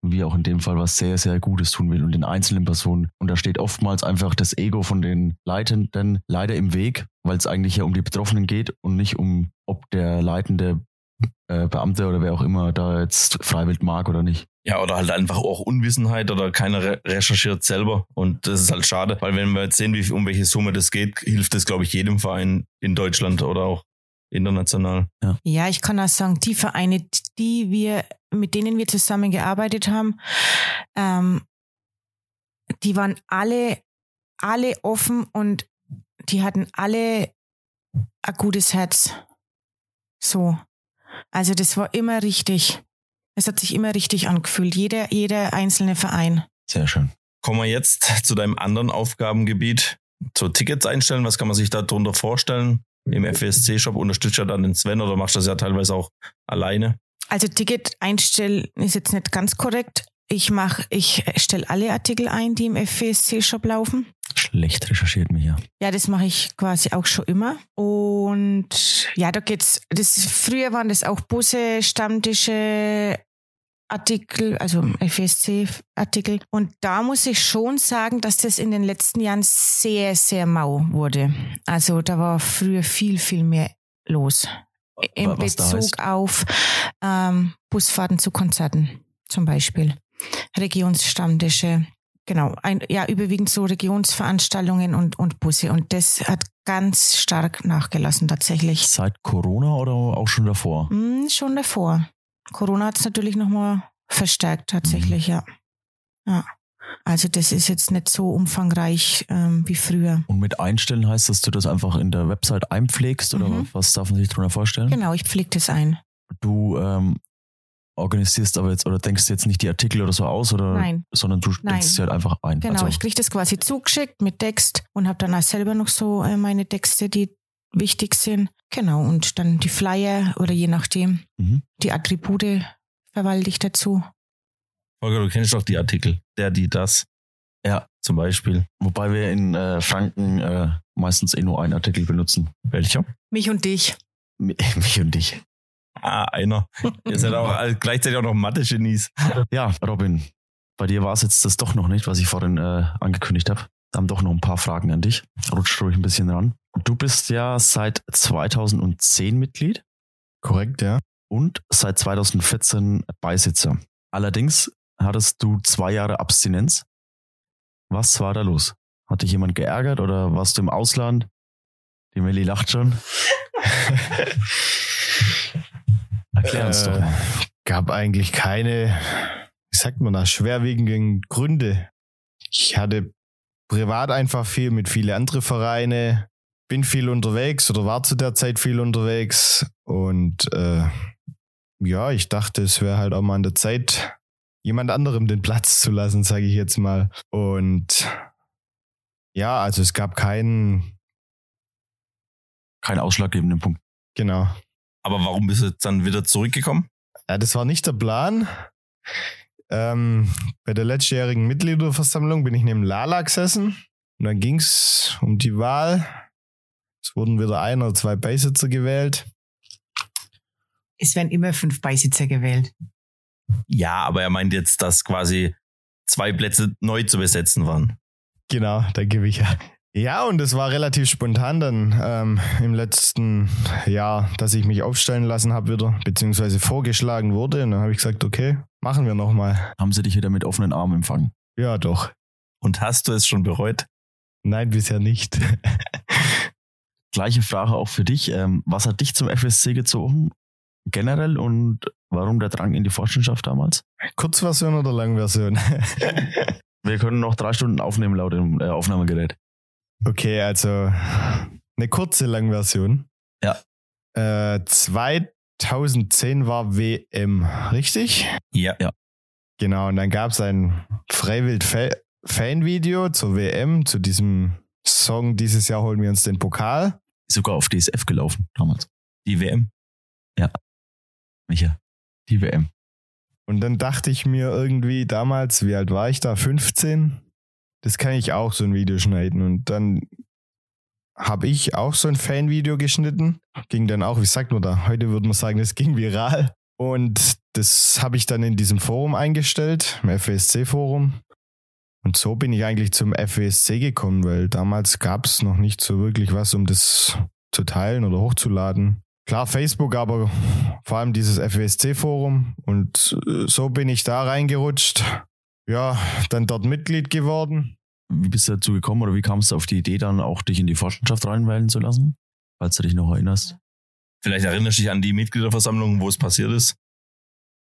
[0.06, 3.10] wie auch in dem Fall, was sehr, sehr Gutes tun will und den einzelnen Personen.
[3.20, 7.48] Und da steht oftmals einfach das Ego von den Leitenden leider im Weg, weil es
[7.48, 10.82] eigentlich ja um die Betroffenen geht und nicht um, ob der leitende
[11.48, 14.48] äh, Beamte oder wer auch immer da jetzt freiwillig mag oder nicht.
[14.65, 18.06] Ja, oder halt einfach auch Unwissenheit oder keiner re recherchiert selber.
[18.13, 20.89] Und das ist halt schade, weil wenn wir jetzt sehen, wie, um welche Summe das
[20.89, 23.84] geht, hilft das, glaube ich, jedem Verein in Deutschland oder auch
[24.34, 25.08] international.
[25.43, 27.06] Ja, ich kann auch sagen, die Vereine,
[27.38, 30.19] die wir, mit denen wir zusammengearbeitet haben,
[30.95, 31.41] ähm,
[32.84, 33.80] die waren alle,
[34.38, 35.67] alle offen und
[36.30, 37.32] die hatten alle
[38.21, 39.13] ein gutes Herz.
[40.21, 40.58] So.
[41.32, 42.82] Also das war immer richtig.
[43.36, 44.76] Es hat sich immer richtig angefühlt.
[44.76, 46.43] Jeder, jeder einzelne Verein.
[46.69, 47.12] Sehr schön.
[47.41, 49.98] Kommen wir jetzt zu deinem anderen Aufgabengebiet.
[50.38, 52.84] So Tickets einstellen, was kann man sich darunter vorstellen?
[53.06, 56.10] Im FSC-Shop unterstützt ja dann den Sven oder machst du das ja teilweise auch
[56.48, 56.98] alleine?
[57.28, 60.06] Also Ticket einstellen ist jetzt nicht ganz korrekt.
[60.30, 64.08] Ich mache, ich stelle alle Artikel ein, die im FVSC-Shop laufen.
[64.36, 65.56] Schlecht recherchiert mir hier.
[65.82, 67.58] Ja, das mache ich quasi auch schon immer.
[67.76, 69.82] Und ja, da geht's.
[69.90, 73.20] Das früher waren das auch Busse, Stammtische,
[73.90, 76.40] Artikel, also FSC-Artikel.
[76.50, 80.84] Und da muss ich schon sagen, dass das in den letzten Jahren sehr, sehr mau
[80.90, 81.34] wurde.
[81.68, 83.72] Also da war früher viel, viel mehr
[84.08, 84.48] los.
[85.16, 86.46] Da Bezug auf
[87.04, 89.96] ähm, Busfahrten zu Konzerten zum Beispiel.
[90.58, 91.86] Regionsstammtische.
[92.26, 95.72] Genau, ein, ja, überwiegend so Regionsveranstaltungen und, und Busse.
[95.74, 98.88] Und das hat ganz stark nachgelassen tatsächlich.
[98.88, 100.90] Seit Corona oder auch schon davor?
[100.90, 102.08] Hm, schon davor.
[102.54, 105.44] Corona hat es natürlich nochmal verstärkt tatsächlich, ja.
[106.26, 106.46] Ja.
[107.06, 110.24] Also das ist jetzt nicht so umfangreich ähm, wie früher.
[110.28, 113.68] Und mit einstellen heißt, dass du das einfach in der Website einpflegst oder Mhm.
[113.74, 114.90] was darf man sich darunter vorstellen?
[114.90, 115.98] Genau, ich pflege das ein.
[116.40, 117.18] Du ähm,
[117.96, 121.06] organisierst aber jetzt oder denkst jetzt nicht die Artikel oder so aus oder Nein.
[121.14, 121.76] sondern du Nein.
[121.76, 122.60] denkst sie halt einfach ein.
[122.60, 125.88] Genau, also, ich kriege das quasi zugeschickt mit Text und habe dann auch selber noch
[125.88, 127.30] so äh, meine Texte, die
[127.74, 128.50] wichtig sind.
[128.72, 131.62] Genau, und dann die Flyer oder je nachdem, Mhm.
[131.82, 132.62] die Attribute
[133.14, 134.04] verwalte ich dazu.
[135.04, 136.20] Holger, du kennst doch die Artikel.
[136.38, 137.06] Der, die, das.
[137.66, 137.88] Ja.
[138.02, 138.66] Zum Beispiel.
[138.80, 142.50] Wobei wir in äh, Franken äh, meistens eh nur einen Artikel benutzen.
[142.64, 143.06] Welcher?
[143.32, 143.96] Mich und dich.
[144.42, 145.42] Mi- Mich und dich.
[146.02, 146.68] Ah, einer.
[147.06, 149.12] Ihr seid auch gleichzeitig auch noch Mathe-Genies.
[149.52, 150.24] Ja, Robin,
[150.78, 153.62] bei dir war es jetzt das doch noch nicht, was ich vorhin äh, angekündigt habe.
[153.92, 155.24] Da haben doch noch ein paar Fragen an dich.
[155.52, 156.56] Rutscht ruhig ein bisschen ran.
[156.84, 159.84] Du bist ja seit 2010 Mitglied.
[160.42, 161.00] Korrekt, ja.
[161.30, 163.78] Und seit 2014 Beisitzer.
[164.12, 166.84] Allerdings hattest du zwei Jahre Abstinenz.
[167.90, 168.74] Was war da los?
[169.08, 171.28] Hat dich jemand geärgert oder warst du im Ausland?
[172.16, 172.94] Die Melli lacht schon.
[176.44, 177.14] Erklär uns doch Äh, mal.
[177.66, 178.88] Gab eigentlich keine,
[179.72, 181.90] wie sagt man das, schwerwiegenden Gründe.
[182.52, 183.12] Ich hatte
[183.70, 186.28] privat einfach viel mit viele andere Vereine,
[186.70, 190.84] bin viel unterwegs oder war zu der Zeit viel unterwegs und äh,
[191.80, 194.18] ja, ich dachte, es wäre halt auch mal an der Zeit,
[194.66, 197.10] jemand anderem den Platz zu lassen, sage ich jetzt mal.
[197.32, 198.08] Und
[199.36, 200.98] ja, also es gab keinen,
[202.82, 203.82] Kein ausschlaggebenden Punkt.
[204.16, 204.48] genau,
[205.04, 206.89] Aber warum bist du jetzt dann wieder zurückgekommen?
[207.30, 208.48] Ja, das war nicht der Plan.
[209.70, 210.32] Ähm,
[210.66, 213.76] bei der letztjährigen Mitgliederversammlung bin ich neben Lala gesessen
[214.20, 216.08] und dann ging es um die Wahl.
[217.04, 219.26] Es wurden wieder ein oder zwei Beisitzer gewählt.
[220.98, 222.74] Es werden immer fünf Beisitzer gewählt.
[223.68, 225.56] Ja, aber er meint jetzt, dass quasi
[226.08, 227.98] zwei Plätze neu zu besetzen waren.
[228.50, 229.58] Genau, da gebe ich ja.
[229.96, 233.48] Ja, und es war relativ spontan dann ähm, im letzten
[233.86, 237.64] Jahr, dass ich mich aufstellen lassen habe wieder, beziehungsweise vorgeschlagen wurde.
[237.64, 239.74] Und dann habe ich gesagt, okay, machen wir nochmal.
[239.80, 241.32] Haben sie dich wieder mit offenen Armen empfangen?
[241.60, 242.12] Ja, doch.
[242.60, 243.86] Und hast du es schon bereut?
[244.44, 245.40] Nein, bisher nicht.
[247.14, 248.32] Gleiche Frage auch für dich.
[248.32, 250.32] Ähm, was hat dich zum FSC gezogen?
[250.90, 253.84] Generell und warum der Drang in die Vorstandschaft damals?
[254.16, 255.60] Kurzversion oder Langversion?
[256.84, 259.38] Wir können noch drei Stunden aufnehmen laut dem äh, Aufnahmegerät.
[260.06, 260.92] Okay, also
[261.78, 263.06] eine kurze Langversion.
[263.44, 263.62] Ja.
[264.16, 268.28] Äh, 2010 war WM, richtig?
[268.54, 268.76] Ja.
[268.80, 268.92] Ja.
[269.60, 276.02] Genau, und dann gab es ein Freiwild-Fan-Video zur WM, zu diesem Song, dieses Jahr holen
[276.02, 277.00] wir uns den Pokal.
[277.32, 278.89] Sogar auf DSF gelaufen damals.
[279.26, 279.70] Die WM.
[281.50, 281.80] Micha,
[282.30, 282.70] die WM.
[283.46, 286.36] Und dann dachte ich mir irgendwie damals, wie alt war ich da?
[286.36, 287.23] 15?
[287.84, 289.41] Das kann ich auch so ein Video schneiden.
[289.41, 290.02] Und dann
[291.15, 293.39] habe ich auch so ein Fanvideo geschnitten.
[293.69, 294.88] Ging dann auch, wie sagt man da?
[294.88, 296.54] Heute würde man sagen, das ging viral.
[296.80, 301.13] Und das habe ich dann in diesem Forum eingestellt, im FWSC-Forum.
[302.06, 306.00] Und so bin ich eigentlich zum FWSC gekommen, weil damals gab es noch nicht so
[306.00, 307.17] wirklich was, um das
[307.52, 309.02] zu teilen oder hochzuladen.
[309.26, 310.30] Klar, Facebook, aber
[310.84, 312.56] vor allem dieses FWSC-Forum.
[312.65, 315.04] Und äh, so bin ich da reingerutscht.
[315.69, 315.97] Ja,
[316.30, 317.78] dann dort Mitglied geworden.
[318.10, 320.60] Wie bist du dazu gekommen oder wie kamst du auf die Idee, dann auch dich
[320.60, 322.15] in die Vorstandschaft reinwählen zu lassen?
[322.62, 323.58] Falls du dich noch erinnerst.
[324.23, 326.76] Vielleicht erinnerst du dich an die Mitgliederversammlung, wo es passiert ist.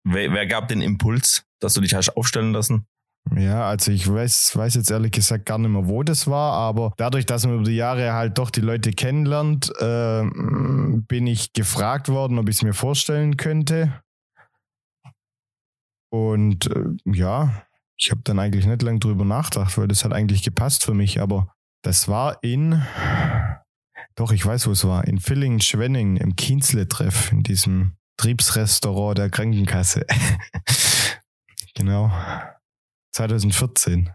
[0.05, 2.85] Wer, wer gab den Impuls, dass du dich hast aufstellen lassen?
[3.35, 6.93] Ja, also ich weiß, weiß jetzt ehrlich gesagt gar nicht mehr, wo das war, aber
[6.97, 10.23] dadurch, dass man über die Jahre halt doch die Leute kennenlernt, äh,
[11.07, 14.03] bin ich gefragt worden, ob ich es mir vorstellen könnte.
[16.11, 17.65] Und äh, ja,
[18.03, 21.21] ich habe dann eigentlich nicht lange drüber nachgedacht, weil das hat eigentlich gepasst für mich,
[21.21, 22.83] aber das war in,
[24.15, 30.05] doch, ich weiß, wo es war, in Villingen-Schwenning im Kienzle-Treff, in diesem Triebsrestaurant der Krankenkasse.
[31.75, 32.11] genau.
[33.15, 34.11] 2014.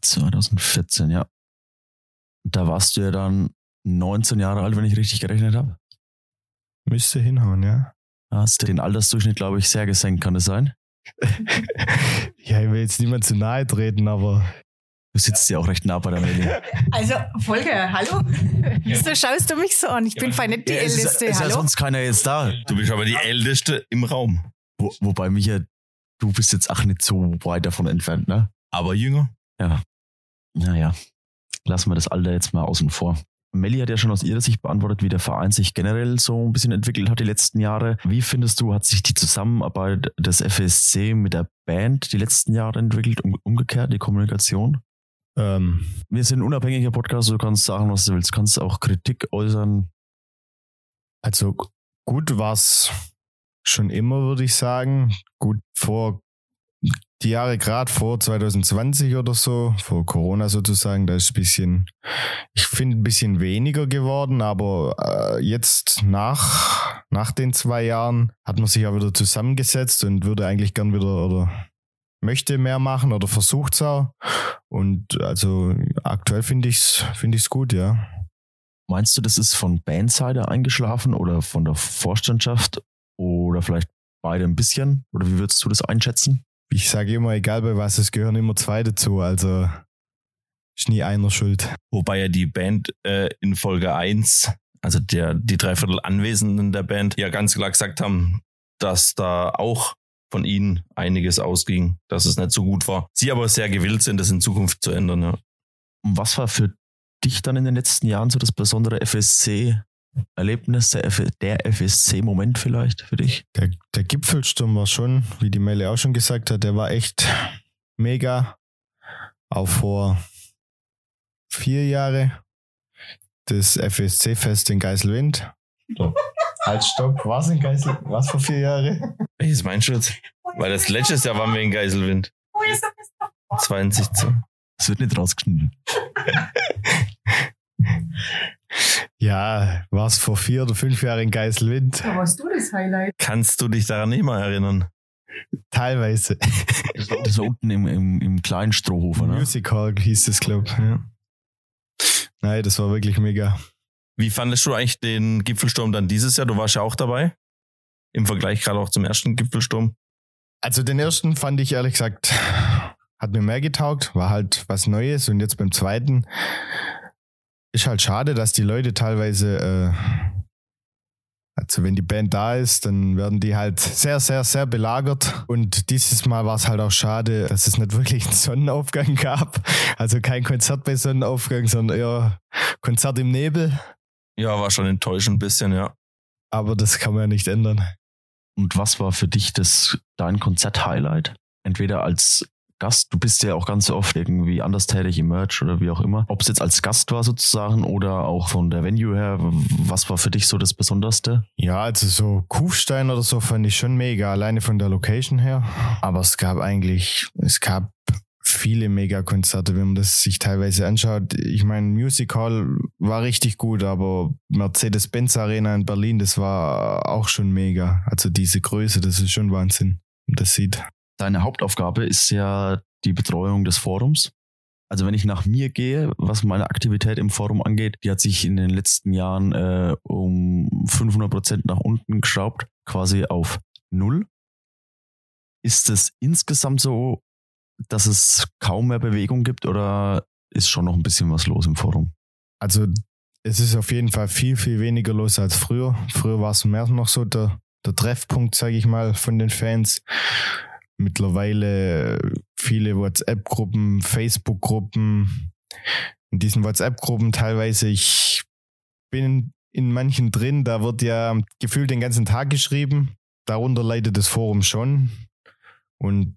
[0.00, 1.26] 2014, ja.
[2.44, 3.50] Da warst du ja dann
[3.84, 5.76] 19 Jahre alt, wenn ich richtig gerechnet habe.
[6.88, 7.92] Müsste hinhauen, ja.
[8.30, 10.74] Hast den Altersdurchschnitt, glaube ich, sehr gesenkt, kann das sein?
[12.38, 14.44] Ja, ich will jetzt niemand zu nahe treten, aber
[15.14, 16.48] Du sitzt ja auch recht nah bei der Meli.
[16.92, 18.20] Also, Volker, hallo?
[18.84, 20.06] Wieso schaust du mich so an?
[20.06, 21.54] Ich bin fein nicht die Ja, es ist, Älteste, ist ja hallo?
[21.54, 22.52] sonst keiner jetzt da.
[22.68, 24.52] Du bist aber die Älteste im Raum.
[24.78, 25.60] Wo, wobei, Micha,
[26.20, 28.50] du bist jetzt auch nicht so weit davon entfernt, ne?
[28.70, 29.30] Aber jünger.
[30.54, 30.94] Naja,
[31.64, 33.18] lassen wir das Alter jetzt mal außen vor.
[33.52, 36.52] Melli hat ja schon aus ihrer Sicht beantwortet, wie der Verein sich generell so ein
[36.52, 37.96] bisschen entwickelt hat die letzten Jahre.
[38.04, 42.78] Wie findest du, hat sich die Zusammenarbeit des FSC mit der Band die letzten Jahre
[42.78, 43.22] entwickelt?
[43.22, 44.82] Um, umgekehrt, die Kommunikation?
[45.38, 48.32] ähm, Wir sind ein unabhängiger Podcast, du kannst sagen, was du willst.
[48.32, 49.90] Du kannst auch Kritik äußern.
[51.22, 51.54] also
[52.06, 52.90] gut war's
[53.66, 55.12] schon immer, würde ich sagen.
[55.38, 56.20] Gut vor
[57.22, 61.86] die Jahre gerade vor 2020 oder so, vor Corona sozusagen, da ist ein bisschen,
[62.54, 68.58] ich finde ein bisschen weniger geworden, aber äh, jetzt nach, nach den zwei Jahren hat
[68.58, 71.50] man sich auch wieder zusammengesetzt und würde eigentlich gern wieder oder
[72.20, 74.12] möchte mehr machen oder versucht es auch.
[74.68, 78.08] Und also aktuell finde ich es finde ich's gut, ja.
[78.90, 82.82] Meinst du, das ist von Bandseite eingeschlafen oder von der Vorstandschaft
[83.18, 83.90] oder vielleicht
[84.22, 85.04] beide ein bisschen?
[85.12, 86.44] Oder wie würdest du das einschätzen?
[86.70, 89.20] Ich sage immer, egal bei was, es gehören immer zwei dazu.
[89.20, 89.68] Also
[90.78, 91.74] ist nie einer schuld.
[91.90, 94.52] Wobei ja die Band äh, in Folge 1
[94.82, 98.42] also der, die Dreiviertel Anwesenden der Band, ja ganz klar gesagt haben,
[98.80, 99.94] dass da auch
[100.30, 103.08] von ihnen einiges ausging, dass es nicht so gut war.
[103.14, 105.22] Sie aber sehr gewillt sind, das in Zukunft zu ändern.
[105.22, 105.38] Ja.
[106.04, 106.74] Und was war für
[107.24, 109.00] dich dann in den letzten Jahren so das besondere
[110.18, 113.46] FSC-Erlebnis, der, F der FSC-Moment vielleicht für dich?
[113.56, 117.26] Der, der Gipfelsturm war schon, wie die Melle auch schon gesagt hat, der war echt
[117.96, 118.56] mega.
[119.50, 120.18] Auch vor
[121.50, 122.42] vier Jahre
[123.46, 125.50] das FSC-Fest in Geiselwind.
[126.66, 127.24] Halt, stopp.
[127.24, 127.96] Was in Geisel?
[128.02, 129.16] Was vor vier Jahre?
[129.38, 130.12] Welches meinst du jetzt?
[130.58, 132.30] Weil das letztes Jahr waren wir in Geiselwind.
[133.58, 134.06] 20.
[134.76, 135.72] Das wird nicht rausgeschnitten.
[139.18, 142.04] Ja, was vor vier oder fünf Jahren in Geiselwind?
[142.04, 143.14] Da warst du das Highlight.
[143.18, 144.86] Kannst du dich daran nicht mehr erinnern?
[145.70, 146.36] Teilweise.
[146.94, 149.34] Das war, das war unten im, im, im kleinen Strohhofer, ne?
[149.34, 150.78] Music Hall hieß das, glaube ich.
[150.78, 151.04] Ja.
[152.40, 153.58] Nein, das war wirklich mega.
[154.16, 156.46] Wie fandest du eigentlich den Gipfelsturm dann dieses Jahr?
[156.46, 157.36] Du warst ja auch dabei.
[158.12, 159.94] Im Vergleich gerade auch zum ersten Gipfelsturm.
[160.60, 162.32] Also den ersten fand ich ehrlich gesagt,
[163.20, 166.26] hat mir mehr getaugt, war halt was Neues und jetzt beim zweiten
[167.82, 169.92] ist halt schade, dass die Leute teilweise, äh,
[171.56, 175.90] also wenn die Band da ist, dann werden die halt sehr, sehr, sehr belagert und
[175.90, 179.60] dieses Mal war es halt auch schade, dass es nicht wirklich einen Sonnenaufgang gab.
[179.96, 182.40] Also kein Konzert bei Sonnenaufgang, sondern eher
[182.80, 183.78] Konzert im Nebel.
[184.38, 185.94] Ja, war schon enttäuschend ein bisschen, ja.
[186.50, 187.84] Aber das kann man ja nicht ändern.
[188.56, 191.34] Und was war für dich das dein Konzert-Highlight?
[191.64, 195.80] Entweder als Gast, du bist ja auch ganz oft irgendwie anders tätig im Merch oder
[195.80, 196.24] wie auch immer.
[196.28, 200.18] Ob es jetzt als Gast war sozusagen oder auch von der Venue her, was war
[200.18, 201.44] für dich so das Besonderste?
[201.56, 205.64] Ja, also so Kufstein oder so fand ich schon mega, alleine von der Location her.
[206.02, 207.92] Aber es gab eigentlich, es gab
[208.48, 211.34] viele Mega-Konzerte, wenn man das sich teilweise anschaut.
[211.34, 217.28] Ich meine, Music Hall war richtig gut, aber Mercedes-Benz Arena in Berlin, das war auch
[217.28, 218.02] schon mega.
[218.06, 220.00] Also diese Größe, das ist schon Wahnsinn.
[220.26, 220.82] Das sieht.
[221.18, 224.32] Deine Hauptaufgabe ist ja die Betreuung des Forums.
[224.90, 228.46] Also wenn ich nach mir gehe, was meine Aktivität im Forum angeht, die hat sich
[228.46, 233.58] in den letzten Jahren äh, um 500 Prozent nach unten geschraubt, quasi auf
[233.90, 234.26] null.
[235.62, 237.22] Ist es insgesamt so,
[237.88, 241.76] dass es kaum mehr Bewegung gibt oder ist schon noch ein bisschen was los im
[241.76, 242.12] Forum?
[242.60, 242.86] Also
[243.42, 245.96] es ist auf jeden Fall viel, viel weniger los als früher.
[246.12, 250.02] Früher war es mehr noch so der, der Treffpunkt, sage ich mal, von den Fans.
[251.00, 252.18] Mittlerweile
[252.58, 255.52] viele WhatsApp-Gruppen, Facebook-Gruppen.
[256.30, 258.42] In diesen WhatsApp-Gruppen teilweise, ich
[259.10, 263.14] bin in manchen drin, da wird ja gefühlt den ganzen Tag geschrieben.
[263.46, 265.10] Darunter leidet das Forum schon.
[265.98, 266.36] Und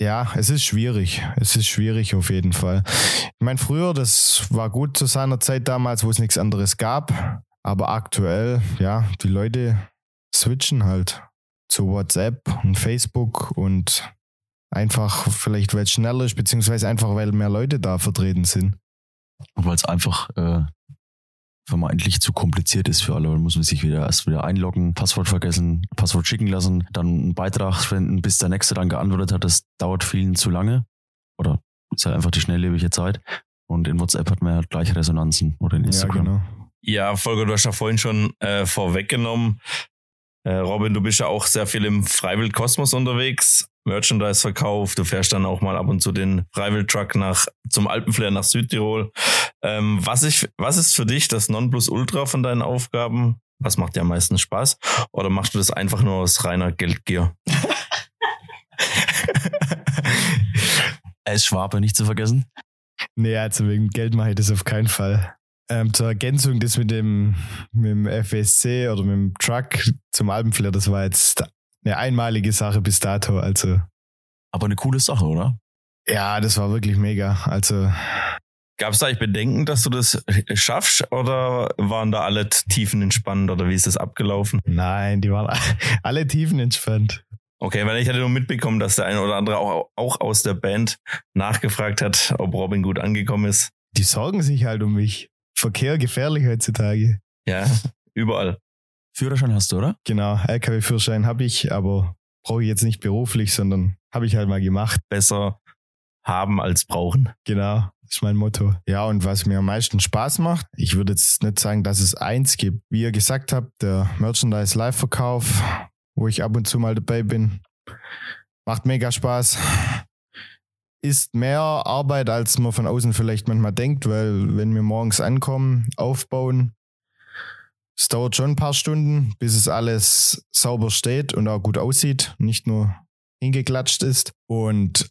[0.00, 1.22] ja, es ist schwierig.
[1.36, 2.84] Es ist schwierig auf jeden Fall.
[2.86, 7.42] Ich meine, früher, das war gut zu seiner Zeit damals, wo es nichts anderes gab.
[7.64, 9.76] Aber aktuell, ja, die Leute
[10.34, 11.22] switchen halt
[11.68, 14.02] zu WhatsApp und Facebook und
[14.70, 18.76] einfach vielleicht, weil es schneller ist, beziehungsweise einfach, weil mehr Leute da vertreten sind.
[19.54, 20.62] Weil es einfach äh,
[21.68, 23.28] vermeintlich zu kompliziert ist für alle.
[23.28, 27.34] Dann muss man sich wieder erst wieder einloggen, Passwort vergessen, Passwort schicken lassen, dann einen
[27.34, 29.44] Beitrag spenden, bis der Nächste dann geantwortet hat.
[29.44, 30.86] Das dauert vielen zu lange.
[31.38, 31.60] Oder
[31.94, 33.20] ist halt einfach die schnelllebige Zeit.
[33.70, 36.26] Und in WhatsApp hat man ja gleich Resonanzen oder in Instagram.
[36.26, 36.42] Ja, genau.
[36.80, 39.60] Ja, Volker, du hast ja vorhin schon äh, vorweggenommen.
[40.48, 43.68] Äh, Robin, du bist ja auch sehr viel im Freiwild-Kosmos unterwegs.
[43.84, 44.94] Merchandise-Verkauf.
[44.94, 49.12] Du fährst dann auch mal ab und zu den Freiwild-Truck nach, zum Alpenflair nach Südtirol.
[49.62, 53.36] Ähm, was, ich, was ist für dich das Nonplusultra von deinen Aufgaben?
[53.58, 54.78] Was macht dir am meisten Spaß?
[55.12, 57.34] Oder machst du das einfach nur aus reiner Geldgier?
[61.24, 62.46] Er ist Schwabe, nicht zu vergessen.
[63.14, 65.36] Nee, also wegen Geld mache ich das auf keinen Fall.
[65.70, 67.34] Ähm, zur Ergänzung, das mit dem,
[67.72, 69.78] mit dem FSC oder mit dem Truck
[70.12, 71.44] zum Alpenflair, das war jetzt
[71.84, 73.38] eine einmalige Sache bis dato.
[73.38, 73.80] Also,
[74.52, 75.58] Aber eine coole Sache, oder?
[76.08, 77.36] ja, das war wirklich mega.
[77.44, 77.92] Also,
[78.80, 80.24] Gab es da eigentlich Bedenken, dass du das
[80.54, 81.10] schaffst?
[81.12, 83.50] Oder waren da alle Tiefen entspannt?
[83.50, 84.60] Oder wie ist das abgelaufen?
[84.64, 85.48] nein, die waren
[86.02, 87.24] alle tiefenentspannt.
[87.60, 90.54] Okay, weil ich hatte nur mitbekommen, dass der eine oder andere auch, auch aus der
[90.54, 90.96] Band
[91.34, 93.70] nachgefragt hat, ob Robin gut angekommen ist.
[93.96, 95.28] Die sorgen sich halt um mich.
[95.58, 97.18] Verkehr gefährlich heutzutage.
[97.46, 97.66] Ja,
[98.14, 98.58] überall.
[99.12, 99.96] Führerschein hast du, oder?
[100.04, 104.60] Genau, LKW-Führerschein habe ich, aber brauche ich jetzt nicht beruflich, sondern habe ich halt mal
[104.60, 105.00] gemacht.
[105.08, 105.60] Besser
[106.24, 107.30] haben als brauchen.
[107.44, 108.76] Genau, ist mein Motto.
[108.86, 112.14] Ja, und was mir am meisten Spaß macht, ich würde jetzt nicht sagen, dass es
[112.14, 112.80] eins gibt.
[112.88, 115.60] Wie ihr gesagt habt, der Merchandise-Live-Verkauf,
[116.14, 117.60] wo ich ab und zu mal dabei bin,
[118.64, 119.58] macht mega Spaß.
[121.00, 125.88] Ist mehr Arbeit, als man von außen vielleicht manchmal denkt, weil wenn wir morgens ankommen,
[125.96, 126.72] aufbauen,
[127.98, 132.34] es dauert schon ein paar Stunden, bis es alles sauber steht und auch gut aussieht,
[132.38, 132.94] nicht nur
[133.42, 134.32] hingeklatscht ist.
[134.46, 135.10] Und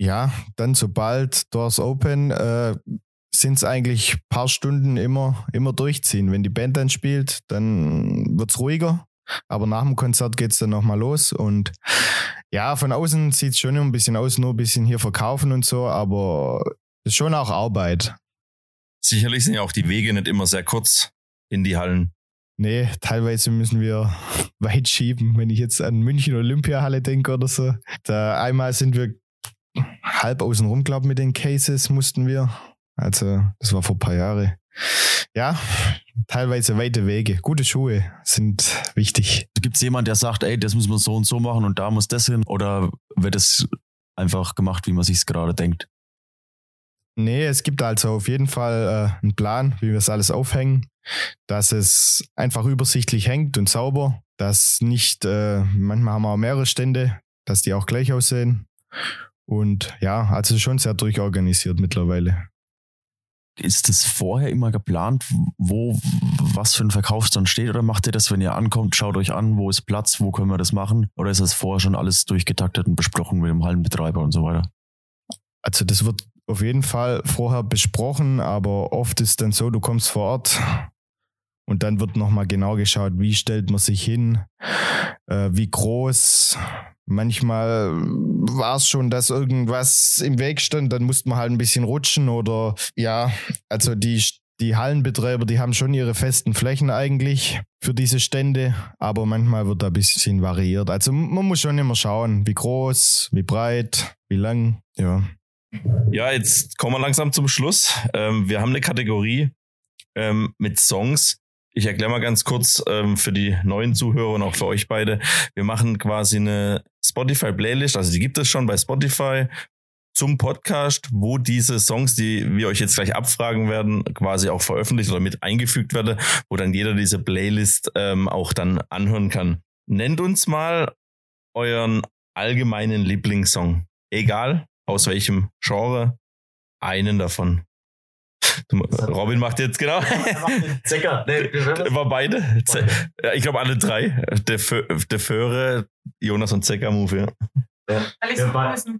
[0.00, 2.74] ja, dann sobald Doors Open äh,
[3.32, 6.32] sind es eigentlich paar Stunden immer, immer durchziehen.
[6.32, 9.06] Wenn die Band dann spielt, dann wird's ruhiger.
[9.48, 11.32] Aber nach dem Konzert geht's dann nochmal los.
[11.32, 11.72] Und
[12.52, 15.86] ja, von außen sieht's schon ein bisschen aus, nur ein bisschen hier verkaufen und so,
[15.86, 16.62] aber
[17.04, 18.14] ist schon auch Arbeit.
[19.04, 21.10] Sicherlich sind ja auch die Wege nicht immer sehr kurz
[21.50, 22.12] in die Hallen.
[22.58, 24.14] Nee, teilweise müssen wir
[24.58, 25.36] weit schieben.
[25.36, 27.74] Wenn ich jetzt an München Olympiahalle denke oder so.
[28.04, 29.14] Da einmal sind wir
[30.02, 32.50] halb außen rum, glaube mit den Cases mussten wir.
[32.96, 34.54] Also, das war vor ein paar Jahren.
[35.34, 35.58] Ja,
[36.28, 37.36] teilweise weite Wege.
[37.42, 39.48] Gute Schuhe sind wichtig.
[39.60, 41.90] Gibt es jemanden, der sagt, ey, das müssen wir so und so machen und da
[41.90, 42.42] muss das hin?
[42.46, 43.68] Oder wird es
[44.16, 45.88] einfach gemacht, wie man sich gerade denkt?
[47.18, 50.86] Nee, es gibt also auf jeden Fall äh, einen Plan, wie wir es alles aufhängen,
[51.46, 56.66] dass es einfach übersichtlich hängt und sauber, dass nicht, äh, manchmal haben wir auch mehrere
[56.66, 58.66] Stände, dass die auch gleich aussehen.
[59.46, 62.48] Und ja, also schon sehr durchorganisiert mittlerweile.
[63.58, 65.24] Ist das vorher immer geplant,
[65.56, 65.98] wo
[66.54, 67.70] was für ein Verkaufsstand steht?
[67.70, 70.50] Oder macht ihr das, wenn ihr ankommt, schaut euch an, wo ist Platz, wo können
[70.50, 71.10] wir das machen?
[71.16, 74.70] Oder ist das vorher schon alles durchgetaktet und besprochen mit dem Hallenbetreiber und so weiter?
[75.62, 80.10] Also das wird auf jeden Fall vorher besprochen, aber oft ist dann so, du kommst
[80.10, 80.60] vor Ort
[81.66, 84.38] und dann wird nochmal genau geschaut, wie stellt man sich hin,
[85.26, 86.58] äh, wie groß.
[87.08, 91.84] Manchmal war es schon, dass irgendwas im Weg stand, dann musste man halt ein bisschen
[91.84, 93.30] rutschen oder ja,
[93.68, 94.24] also die,
[94.60, 99.82] die Hallenbetreiber, die haben schon ihre festen Flächen eigentlich für diese Stände, aber manchmal wird
[99.82, 100.90] da ein bisschen variiert.
[100.90, 105.22] Also man muss schon immer schauen, wie groß, wie breit, wie lang, ja.
[106.10, 107.94] Ja, jetzt kommen wir langsam zum Schluss.
[108.14, 109.50] Ähm, wir haben eine Kategorie
[110.16, 111.38] ähm, mit Songs.
[111.78, 115.20] Ich erkläre mal ganz kurz ähm, für die neuen Zuhörer und auch für euch beide.
[115.54, 119.44] Wir machen quasi eine Spotify-Playlist, also die gibt es schon bei Spotify
[120.16, 125.10] zum Podcast, wo diese Songs, die wir euch jetzt gleich abfragen werden, quasi auch veröffentlicht
[125.10, 126.18] oder mit eingefügt werden,
[126.48, 129.60] wo dann jeder diese Playlist ähm, auch dann anhören kann.
[129.86, 130.94] Nennt uns mal
[131.54, 132.00] euren
[132.34, 133.84] allgemeinen Lieblingssong.
[134.10, 136.18] Egal, aus welchem Genre,
[136.80, 137.65] einen davon.
[139.08, 140.00] Robin macht jetzt genau.
[140.84, 141.24] Zecker.
[141.26, 141.52] Nee,
[141.94, 142.62] War beide?
[142.64, 142.86] Ze
[143.22, 144.22] ja, ich glaube alle drei.
[144.46, 145.86] Der, Fö der Föhre,
[146.20, 147.26] Jonas und Zecker Move, ja.
[147.90, 148.02] ja.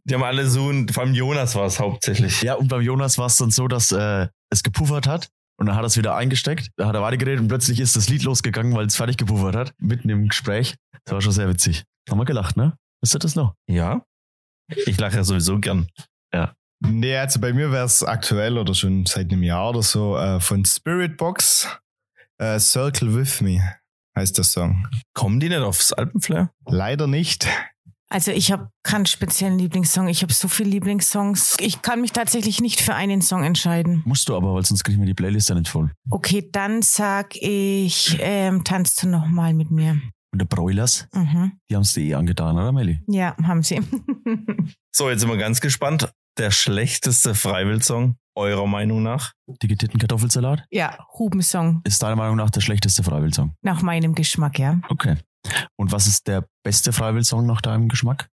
[0.04, 2.42] Die haben alle so, ein, vor allem Jonas war es hauptsächlich.
[2.42, 5.28] Ja, und beim Jonas war es dann so, dass äh, es gepuffert hat.
[5.59, 8.11] Und dann hat er es wieder eingesteckt, da hat er weitergeredet und plötzlich ist das
[8.11, 10.74] Lied losgegangen, weil es fertig gepuffert hat, mitten im Gespräch.
[11.04, 11.84] Das war schon sehr witzig.
[12.11, 12.76] Haben wir gelacht, ne?
[13.00, 13.54] Wisst ihr das noch?
[13.66, 14.04] Ja.
[14.68, 15.88] Ich lache ja sowieso gern.
[16.81, 20.41] Nee, also bei mir wäre es aktuell oder schon seit einem Jahr oder so äh,
[20.41, 21.68] von Spirit Box
[22.39, 23.61] äh, Circle With Me
[24.16, 24.87] heißt der Song.
[25.14, 26.51] Kommen die nicht aufs Alpenflair?
[26.66, 27.47] Leider nicht.
[28.09, 30.07] Also ich habe keinen speziellen Lieblingssong.
[30.09, 31.57] Ich habe so viele Lieblingssongs.
[31.61, 34.03] Ich kann mich tatsächlich nicht für einen Song entscheiden.
[34.05, 35.91] Musst du aber, weil sonst kriege ich mir die Playlist ja nicht voll.
[36.11, 40.01] Okay, dann sag ich, ähm, tanzt du noch mal mit mir.
[40.33, 41.53] Und der Broilers, Mhm.
[41.68, 43.03] die haben es dir eh angetan, oder Melli?
[43.09, 43.81] Ja, haben sie.
[44.95, 46.11] So, jetzt sind wir ganz gespannt.
[46.39, 49.32] Der schlechteste Freiwill-Song, eurer Meinung nach?
[49.62, 51.80] Die getitten Kartoffelsalat ja, Hubensong.
[51.84, 53.55] ist deiner Meinung nach der schlechteste Freiwill-Song?
[53.62, 54.78] Nach meinem Geschmack, ja.
[54.91, 55.16] Okay.
[55.76, 58.28] Und was ist der beste Freiwill-Song nach deinem Geschmack?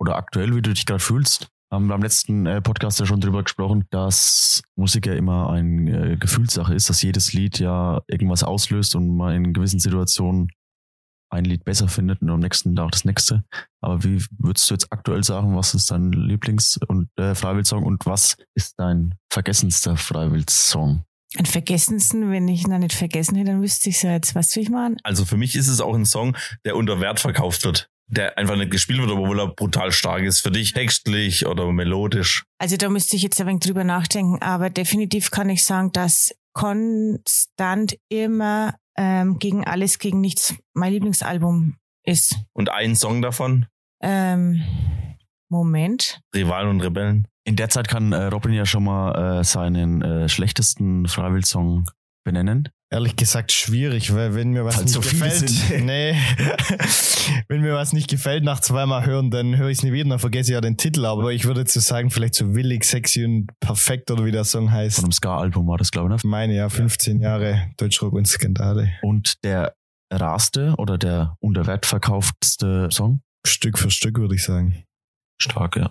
[0.00, 1.46] Oder aktuell, wie du dich gerade fühlst?
[1.72, 6.14] Haben wir am letzten äh, Podcast ja schon drüber gesprochen, dass Musik ja immer eine
[6.14, 10.48] äh, Gefühlssache ist, dass jedes Lied ja irgendwas auslöst und man in gewissen Situationen
[11.34, 13.44] ein Lied besser findet und am nächsten Tag das nächste.
[13.80, 18.06] Aber wie würdest du jetzt aktuell sagen, was ist dein Lieblings- und äh, Freiwill-Song und
[18.06, 21.04] was ist dein vergessenster Freiwill-Song?
[21.36, 24.34] Ein Vergessensten, wenn ich ihn dann nicht vergessen hätte, dann wüsste ich ja jetzt.
[24.34, 24.96] Weißt du, wie ich meine?
[25.02, 27.90] Also für mich ist es auch ein Song, der unter Wert verkauft wird.
[28.06, 30.40] Der einfach nicht gespielt wird, obwohl er brutal stark ist.
[30.40, 32.44] Für dich textlich oder melodisch.
[32.58, 36.32] Also da müsste ich jetzt ein wenig drüber nachdenken, aber definitiv kann ich sagen, dass
[36.52, 42.36] konstant immer ähm, gegen alles, gegen nichts mein Lieblingsalbum ist.
[42.52, 43.66] Und ein Song davon,
[44.02, 44.62] Ähm,
[45.48, 46.20] Moment.
[46.34, 47.26] Rivalen und Rebellen.
[47.44, 51.88] In der Zeit kann äh, Robin ja schon mal äh, seinen äh, schlechtesten Freiwill-Song
[52.24, 52.68] benennen.
[52.94, 56.14] Ehrlich gesagt schwierig, weil wenn mir was Weil nicht so gefällt, nee,
[57.48, 60.20] wenn mir was nicht gefällt nach zweimal hören, dann höre ich es nie wieder, dann
[60.20, 61.04] vergesse ich ja den Titel.
[61.04, 64.44] Aber ich würde jetzt so sagen, vielleicht so willig, sexy und perfekt oder wie der
[64.44, 64.94] Song heißt.
[64.94, 66.22] Von einem Ska-Album war das, glaube ich.
[66.22, 66.30] Ne?
[66.30, 68.92] Meine ja, 15 Jahre Deutschrock und Skandale.
[69.02, 69.74] Und der
[70.12, 73.22] raste oder der unter Wert verkauftste Song?
[73.44, 74.84] Stück für Stück würde ich sagen.
[75.42, 75.90] Stark, ja.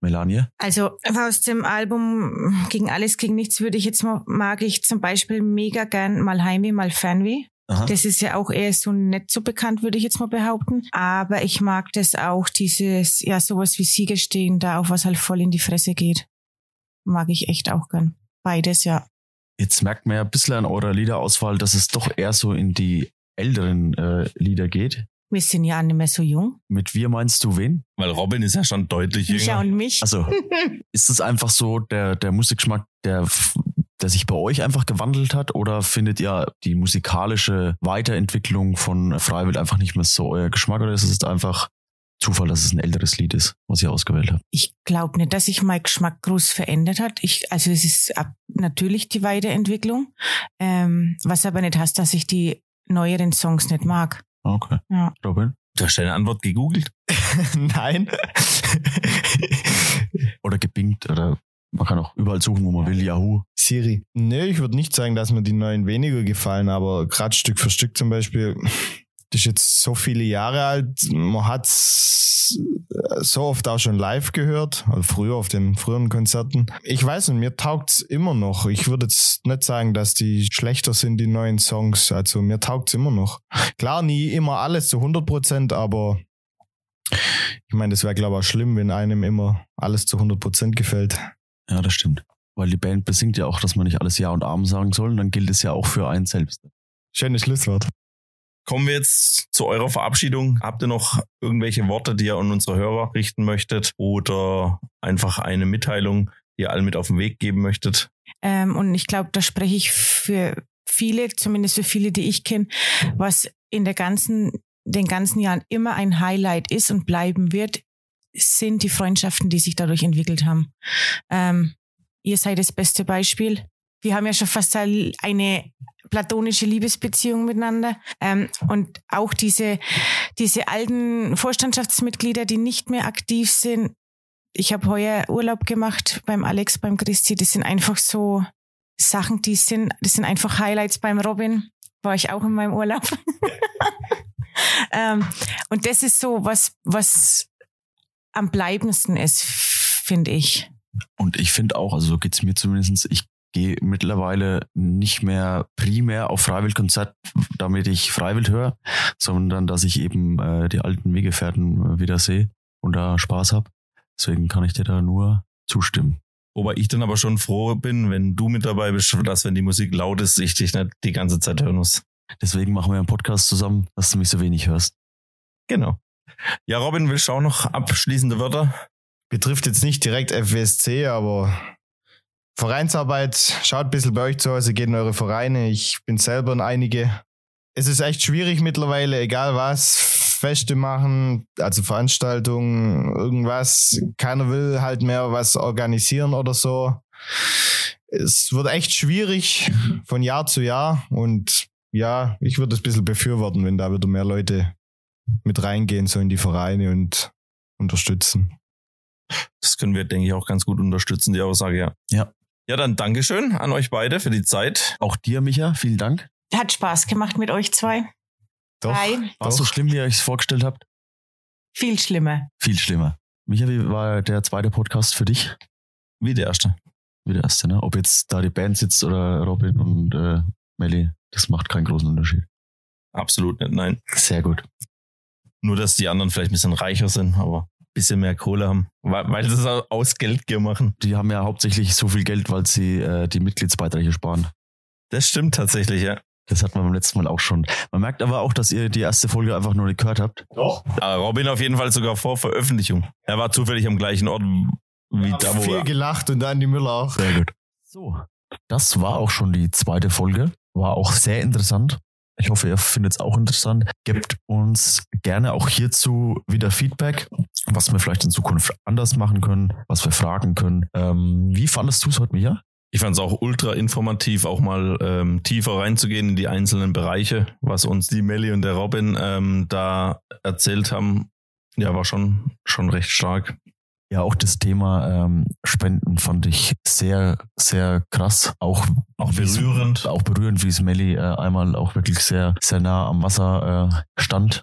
[0.00, 0.44] Melanie?
[0.58, 5.00] Also aus dem Album Gegen alles, gegen nichts würde ich jetzt mal, mag ich zum
[5.00, 7.44] Beispiel mega gern mal Heimweh, mal Fernweh.
[7.68, 7.86] Aha.
[7.86, 10.82] Das ist ja auch eher so nicht so bekannt, würde ich jetzt mal behaupten.
[10.92, 15.18] Aber ich mag das auch, dieses, ja, sowas wie Siege stehen, da auch was halt
[15.18, 16.28] voll in die Fresse geht.
[17.04, 18.14] Mag ich echt auch gern.
[18.44, 19.06] Beides, ja.
[19.58, 22.72] Jetzt merkt man ja ein bisschen an eurer Liederauswahl, dass es doch eher so in
[22.72, 25.06] die älteren äh, Lieder geht.
[25.30, 26.60] Wir sind ja nicht mehr so jung.
[26.68, 27.84] Mit wir meinst du wen?
[27.96, 29.72] Weil Robin ist ja schon deutlich Micha jünger.
[29.72, 30.02] und mich.
[30.02, 30.26] Also
[30.92, 33.26] ist es einfach so der, der Musikgeschmack, der,
[34.00, 35.54] der sich bei euch einfach gewandelt hat?
[35.54, 40.80] Oder findet ihr die musikalische Weiterentwicklung von Freiwild einfach nicht mehr so euer Geschmack?
[40.80, 41.68] Oder ist es einfach
[42.18, 44.42] Zufall, dass es ein älteres Lied ist, was ihr ausgewählt habt?
[44.50, 47.18] Ich glaube nicht, dass sich mein Geschmack groß verändert hat.
[47.22, 50.14] Ich, also es ist ab, natürlich die Weiterentwicklung,
[50.58, 54.22] ähm, was aber nicht heißt, dass ich die neueren Songs nicht mag.
[54.54, 54.78] Okay.
[54.88, 55.12] Ja.
[55.24, 55.54] Robin?
[55.76, 56.90] Du hast deine Antwort gegoogelt.
[57.56, 58.08] Nein.
[60.42, 61.38] Oder gebingt oder
[61.72, 63.02] man kann auch überall suchen, wo man will.
[63.02, 63.42] Yahoo.
[63.54, 64.02] Siri.
[64.14, 67.70] Nee, ich würde nicht sagen, dass mir die neuen weniger gefallen, aber gerade Stück für
[67.70, 68.56] Stück zum Beispiel,
[69.36, 75.02] ist jetzt so viele Jahre alt, man hat so oft auch schon live gehört, also
[75.02, 76.66] früher auf den früheren Konzerten.
[76.82, 78.66] Ich weiß nicht, mir taugt's immer noch.
[78.66, 82.12] Ich würde jetzt nicht sagen, dass die schlechter sind, die neuen Songs.
[82.12, 83.40] Also mir taugt's immer noch.
[83.78, 86.18] Klar, nie immer alles zu 100 Prozent, aber
[87.10, 90.76] ich meine, das wäre glaube ich auch schlimm, wenn einem immer alles zu 100 Prozent
[90.76, 91.18] gefällt.
[91.68, 92.24] Ja, das stimmt.
[92.56, 95.10] Weil die Band besingt ja auch, dass man nicht alles Ja und Arm sagen soll.
[95.10, 96.60] Und dann gilt es ja auch für einen selbst.
[97.12, 97.86] Schönes Schlusswort.
[98.66, 100.58] Kommen wir jetzt zu eurer Verabschiedung.
[100.60, 103.92] Habt ihr noch irgendwelche Worte, die ihr an unsere Hörer richten möchtet?
[103.96, 108.10] Oder einfach eine Mitteilung, die ihr allen mit auf den Weg geben möchtet?
[108.42, 112.66] Ähm, und ich glaube, da spreche ich für viele, zumindest für viele, die ich kenne,
[113.16, 114.50] was in der ganzen,
[114.84, 117.82] den ganzen Jahren immer ein Highlight ist und bleiben wird,
[118.34, 120.72] sind die Freundschaften, die sich dadurch entwickelt haben.
[121.30, 121.74] Ähm,
[122.24, 123.64] ihr seid das beste Beispiel.
[124.02, 125.72] Wir haben ja schon fast eine
[126.10, 127.96] platonische Liebesbeziehung miteinander.
[128.20, 129.78] Ähm, und auch diese,
[130.38, 133.92] diese alten Vorstandschaftsmitglieder, die nicht mehr aktiv sind.
[134.52, 137.34] Ich habe heuer Urlaub gemacht beim Alex, beim Christi.
[137.34, 138.44] Das sind einfach so
[138.98, 141.70] Sachen, die sind, das sind einfach Highlights beim Robin.
[142.02, 143.02] War ich auch in meinem Urlaub.
[144.92, 145.26] ähm,
[145.68, 147.48] und das ist so was, was
[148.32, 150.70] am bleibendsten ist, finde ich.
[151.18, 153.06] Und ich finde auch, also so geht's mir zumindestens.
[153.10, 153.24] ich
[153.56, 157.16] gehe mittlerweile nicht mehr primär auf Freiwildkonzert,
[157.56, 158.76] damit ich Freiwild höre,
[159.18, 162.50] sondern dass ich eben äh, die alten Weggefährten äh, wieder sehe
[162.84, 163.70] und da Spaß habe.
[164.20, 166.20] Deswegen kann ich dir da nur zustimmen.
[166.54, 169.62] Wobei ich dann aber schon froh bin, wenn du mit dabei bist, dass wenn die
[169.62, 172.02] Musik laut ist, ich dich nicht die ganze Zeit hören muss.
[172.42, 174.94] Deswegen machen wir einen Podcast zusammen, dass du mich so wenig hörst.
[175.66, 175.98] Genau.
[176.66, 178.74] Ja, Robin, willst du auch noch abschließende Wörter?
[179.30, 181.58] Betrifft jetzt nicht direkt FWSC, aber
[182.58, 185.68] Vereinsarbeit, schaut ein bisschen bei euch zu Hause, geht in eure Vereine.
[185.68, 187.10] Ich bin selber in einige.
[187.74, 189.96] Es ist echt schwierig mittlerweile, egal was,
[190.40, 194.00] Feste machen, also Veranstaltungen, irgendwas.
[194.16, 196.96] Keiner will halt mehr was organisieren oder so.
[198.08, 199.70] Es wird echt schwierig
[200.06, 204.08] von Jahr zu Jahr und ja, ich würde es ein bisschen befürworten, wenn da wieder
[204.08, 204.74] mehr Leute
[205.44, 207.32] mit reingehen, so in die Vereine und
[207.78, 208.58] unterstützen.
[209.60, 211.94] Das können wir, denke ich, auch ganz gut unterstützen, die Aussage, ja.
[212.10, 212.32] Ja.
[212.68, 214.96] Ja, dann Dankeschön an euch beide für die Zeit.
[214.98, 216.28] Auch dir, Micha, vielen Dank.
[216.52, 218.10] Hat Spaß gemacht mit euch zwei.
[218.80, 219.30] Doch, Drei.
[219.38, 220.84] War es so schlimm, wie ihr euch vorgestellt habt?
[221.76, 222.48] Viel schlimmer.
[222.60, 223.18] Viel schlimmer.
[223.48, 225.54] Micha, wie war der zweite Podcast für dich?
[226.20, 226.74] Wie der erste.
[227.24, 227.80] Wie der erste, ne?
[227.82, 230.42] Ob jetzt da die Band sitzt oder Robin und äh,
[230.78, 232.44] Melly, das macht keinen großen Unterschied.
[233.12, 234.00] Absolut nicht, nein.
[234.08, 234.64] Sehr gut.
[235.62, 238.88] Nur, dass die anderen vielleicht ein bisschen reicher sind, aber bisschen mehr Kohle haben.
[239.02, 240.94] Weil, weil sie es aus Geldgier machen.
[241.02, 244.46] Die haben ja hauptsächlich so viel Geld, weil sie äh, die Mitgliedsbeiträge sparen.
[245.10, 246.20] Das stimmt tatsächlich, ja.
[246.48, 247.66] Das hatten wir beim letzten Mal auch schon.
[247.90, 250.44] Man merkt aber auch, dass ihr die erste Folge einfach nur nicht gehört habt.
[250.50, 253.08] Aber Robin auf jeden Fall sogar vor Veröffentlichung.
[253.22, 255.84] Er war zufällig am gleichen Ort wie da, wo viel er.
[255.84, 257.14] gelacht und Andi Müller auch.
[257.14, 257.52] Sehr gut.
[257.82, 258.16] So,
[258.68, 260.52] das war auch schon die zweite Folge.
[260.74, 261.98] War auch sehr interessant.
[262.38, 263.90] Ich hoffe, ihr findet es auch interessant.
[264.04, 267.28] Gebt uns gerne auch hierzu wieder Feedback,
[267.66, 270.86] was wir vielleicht in Zukunft anders machen können, was wir fragen können.
[270.94, 272.60] Ähm, wie fandest du es heute, Micha?
[272.92, 277.46] Ich fand es auch ultra informativ, auch mal ähm, tiefer reinzugehen in die einzelnen Bereiche,
[277.60, 281.30] was uns die Melli und der Robin ähm, da erzählt haben.
[281.76, 283.56] Ja, war schon, schon recht stark.
[284.12, 288.54] Ja, auch das Thema ähm, Spenden fand ich sehr, sehr krass.
[288.60, 288.86] Auch,
[289.18, 290.06] Auch wie's- berührend.
[290.06, 294.20] Auch berührend, wie es Melli äh, einmal auch wirklich sehr, sehr nah am Wasser äh,
[294.22, 294.62] stand.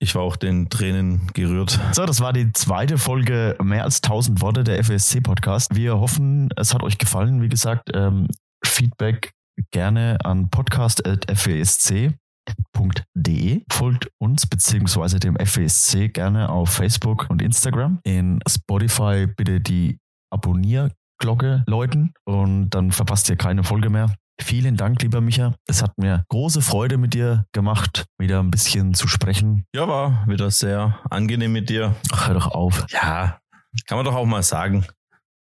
[0.00, 1.78] Ich war auch den Tränen gerührt.
[1.92, 5.74] So, das war die zweite Folge mehr als 1000 Worte der FSC Podcast.
[5.76, 7.42] Wir hoffen, es hat euch gefallen.
[7.42, 8.26] Wie gesagt, ähm,
[8.66, 9.30] Feedback
[9.70, 12.12] gerne an podcast.fesc
[13.14, 15.18] de Folgt uns bzw.
[15.18, 18.00] dem FESC gerne auf Facebook und Instagram.
[18.04, 19.98] In Spotify bitte die
[20.30, 24.14] Abonnierglocke läuten und dann verpasst ihr keine Folge mehr.
[24.40, 25.54] Vielen Dank, lieber Micha.
[25.68, 29.64] Es hat mir große Freude mit dir gemacht, wieder ein bisschen zu sprechen.
[29.74, 31.94] Ja, war wieder sehr angenehm mit dir.
[32.12, 32.84] Ach, hör doch auf.
[32.90, 33.38] Ja,
[33.86, 34.84] kann man doch auch mal sagen.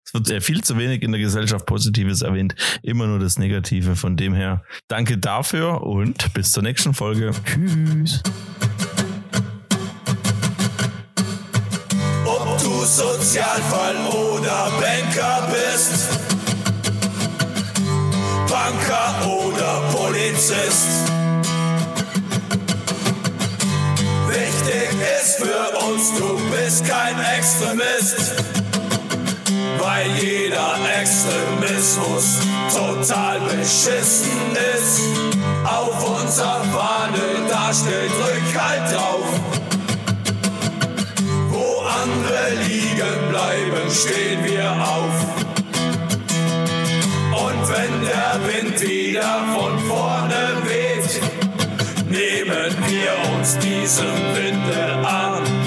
[0.09, 3.95] Es wird ja viel zu wenig in der Gesellschaft Positives erwähnt, immer nur das Negative.
[3.95, 7.29] Von dem her, danke dafür und bis zur nächsten Folge.
[7.45, 8.23] Tschüss.
[12.25, 16.09] Ob du Sozialfall oder Banker bist,
[18.49, 21.11] Banker oder Polizist.
[24.27, 24.89] Wichtig
[25.21, 28.59] ist für uns, du bist kein Extremist
[29.77, 32.39] weil jeder Extremismus
[32.73, 35.01] total beschissen ist.
[35.65, 39.27] Auf unserer Fahne, da steht Rückhalt drauf.
[41.49, 45.17] Wo andere liegen bleiben, stehen wir auf.
[47.31, 51.21] Und wenn der Wind wieder von vorne weht,
[52.09, 55.59] nehmen wir uns diesem Winde an.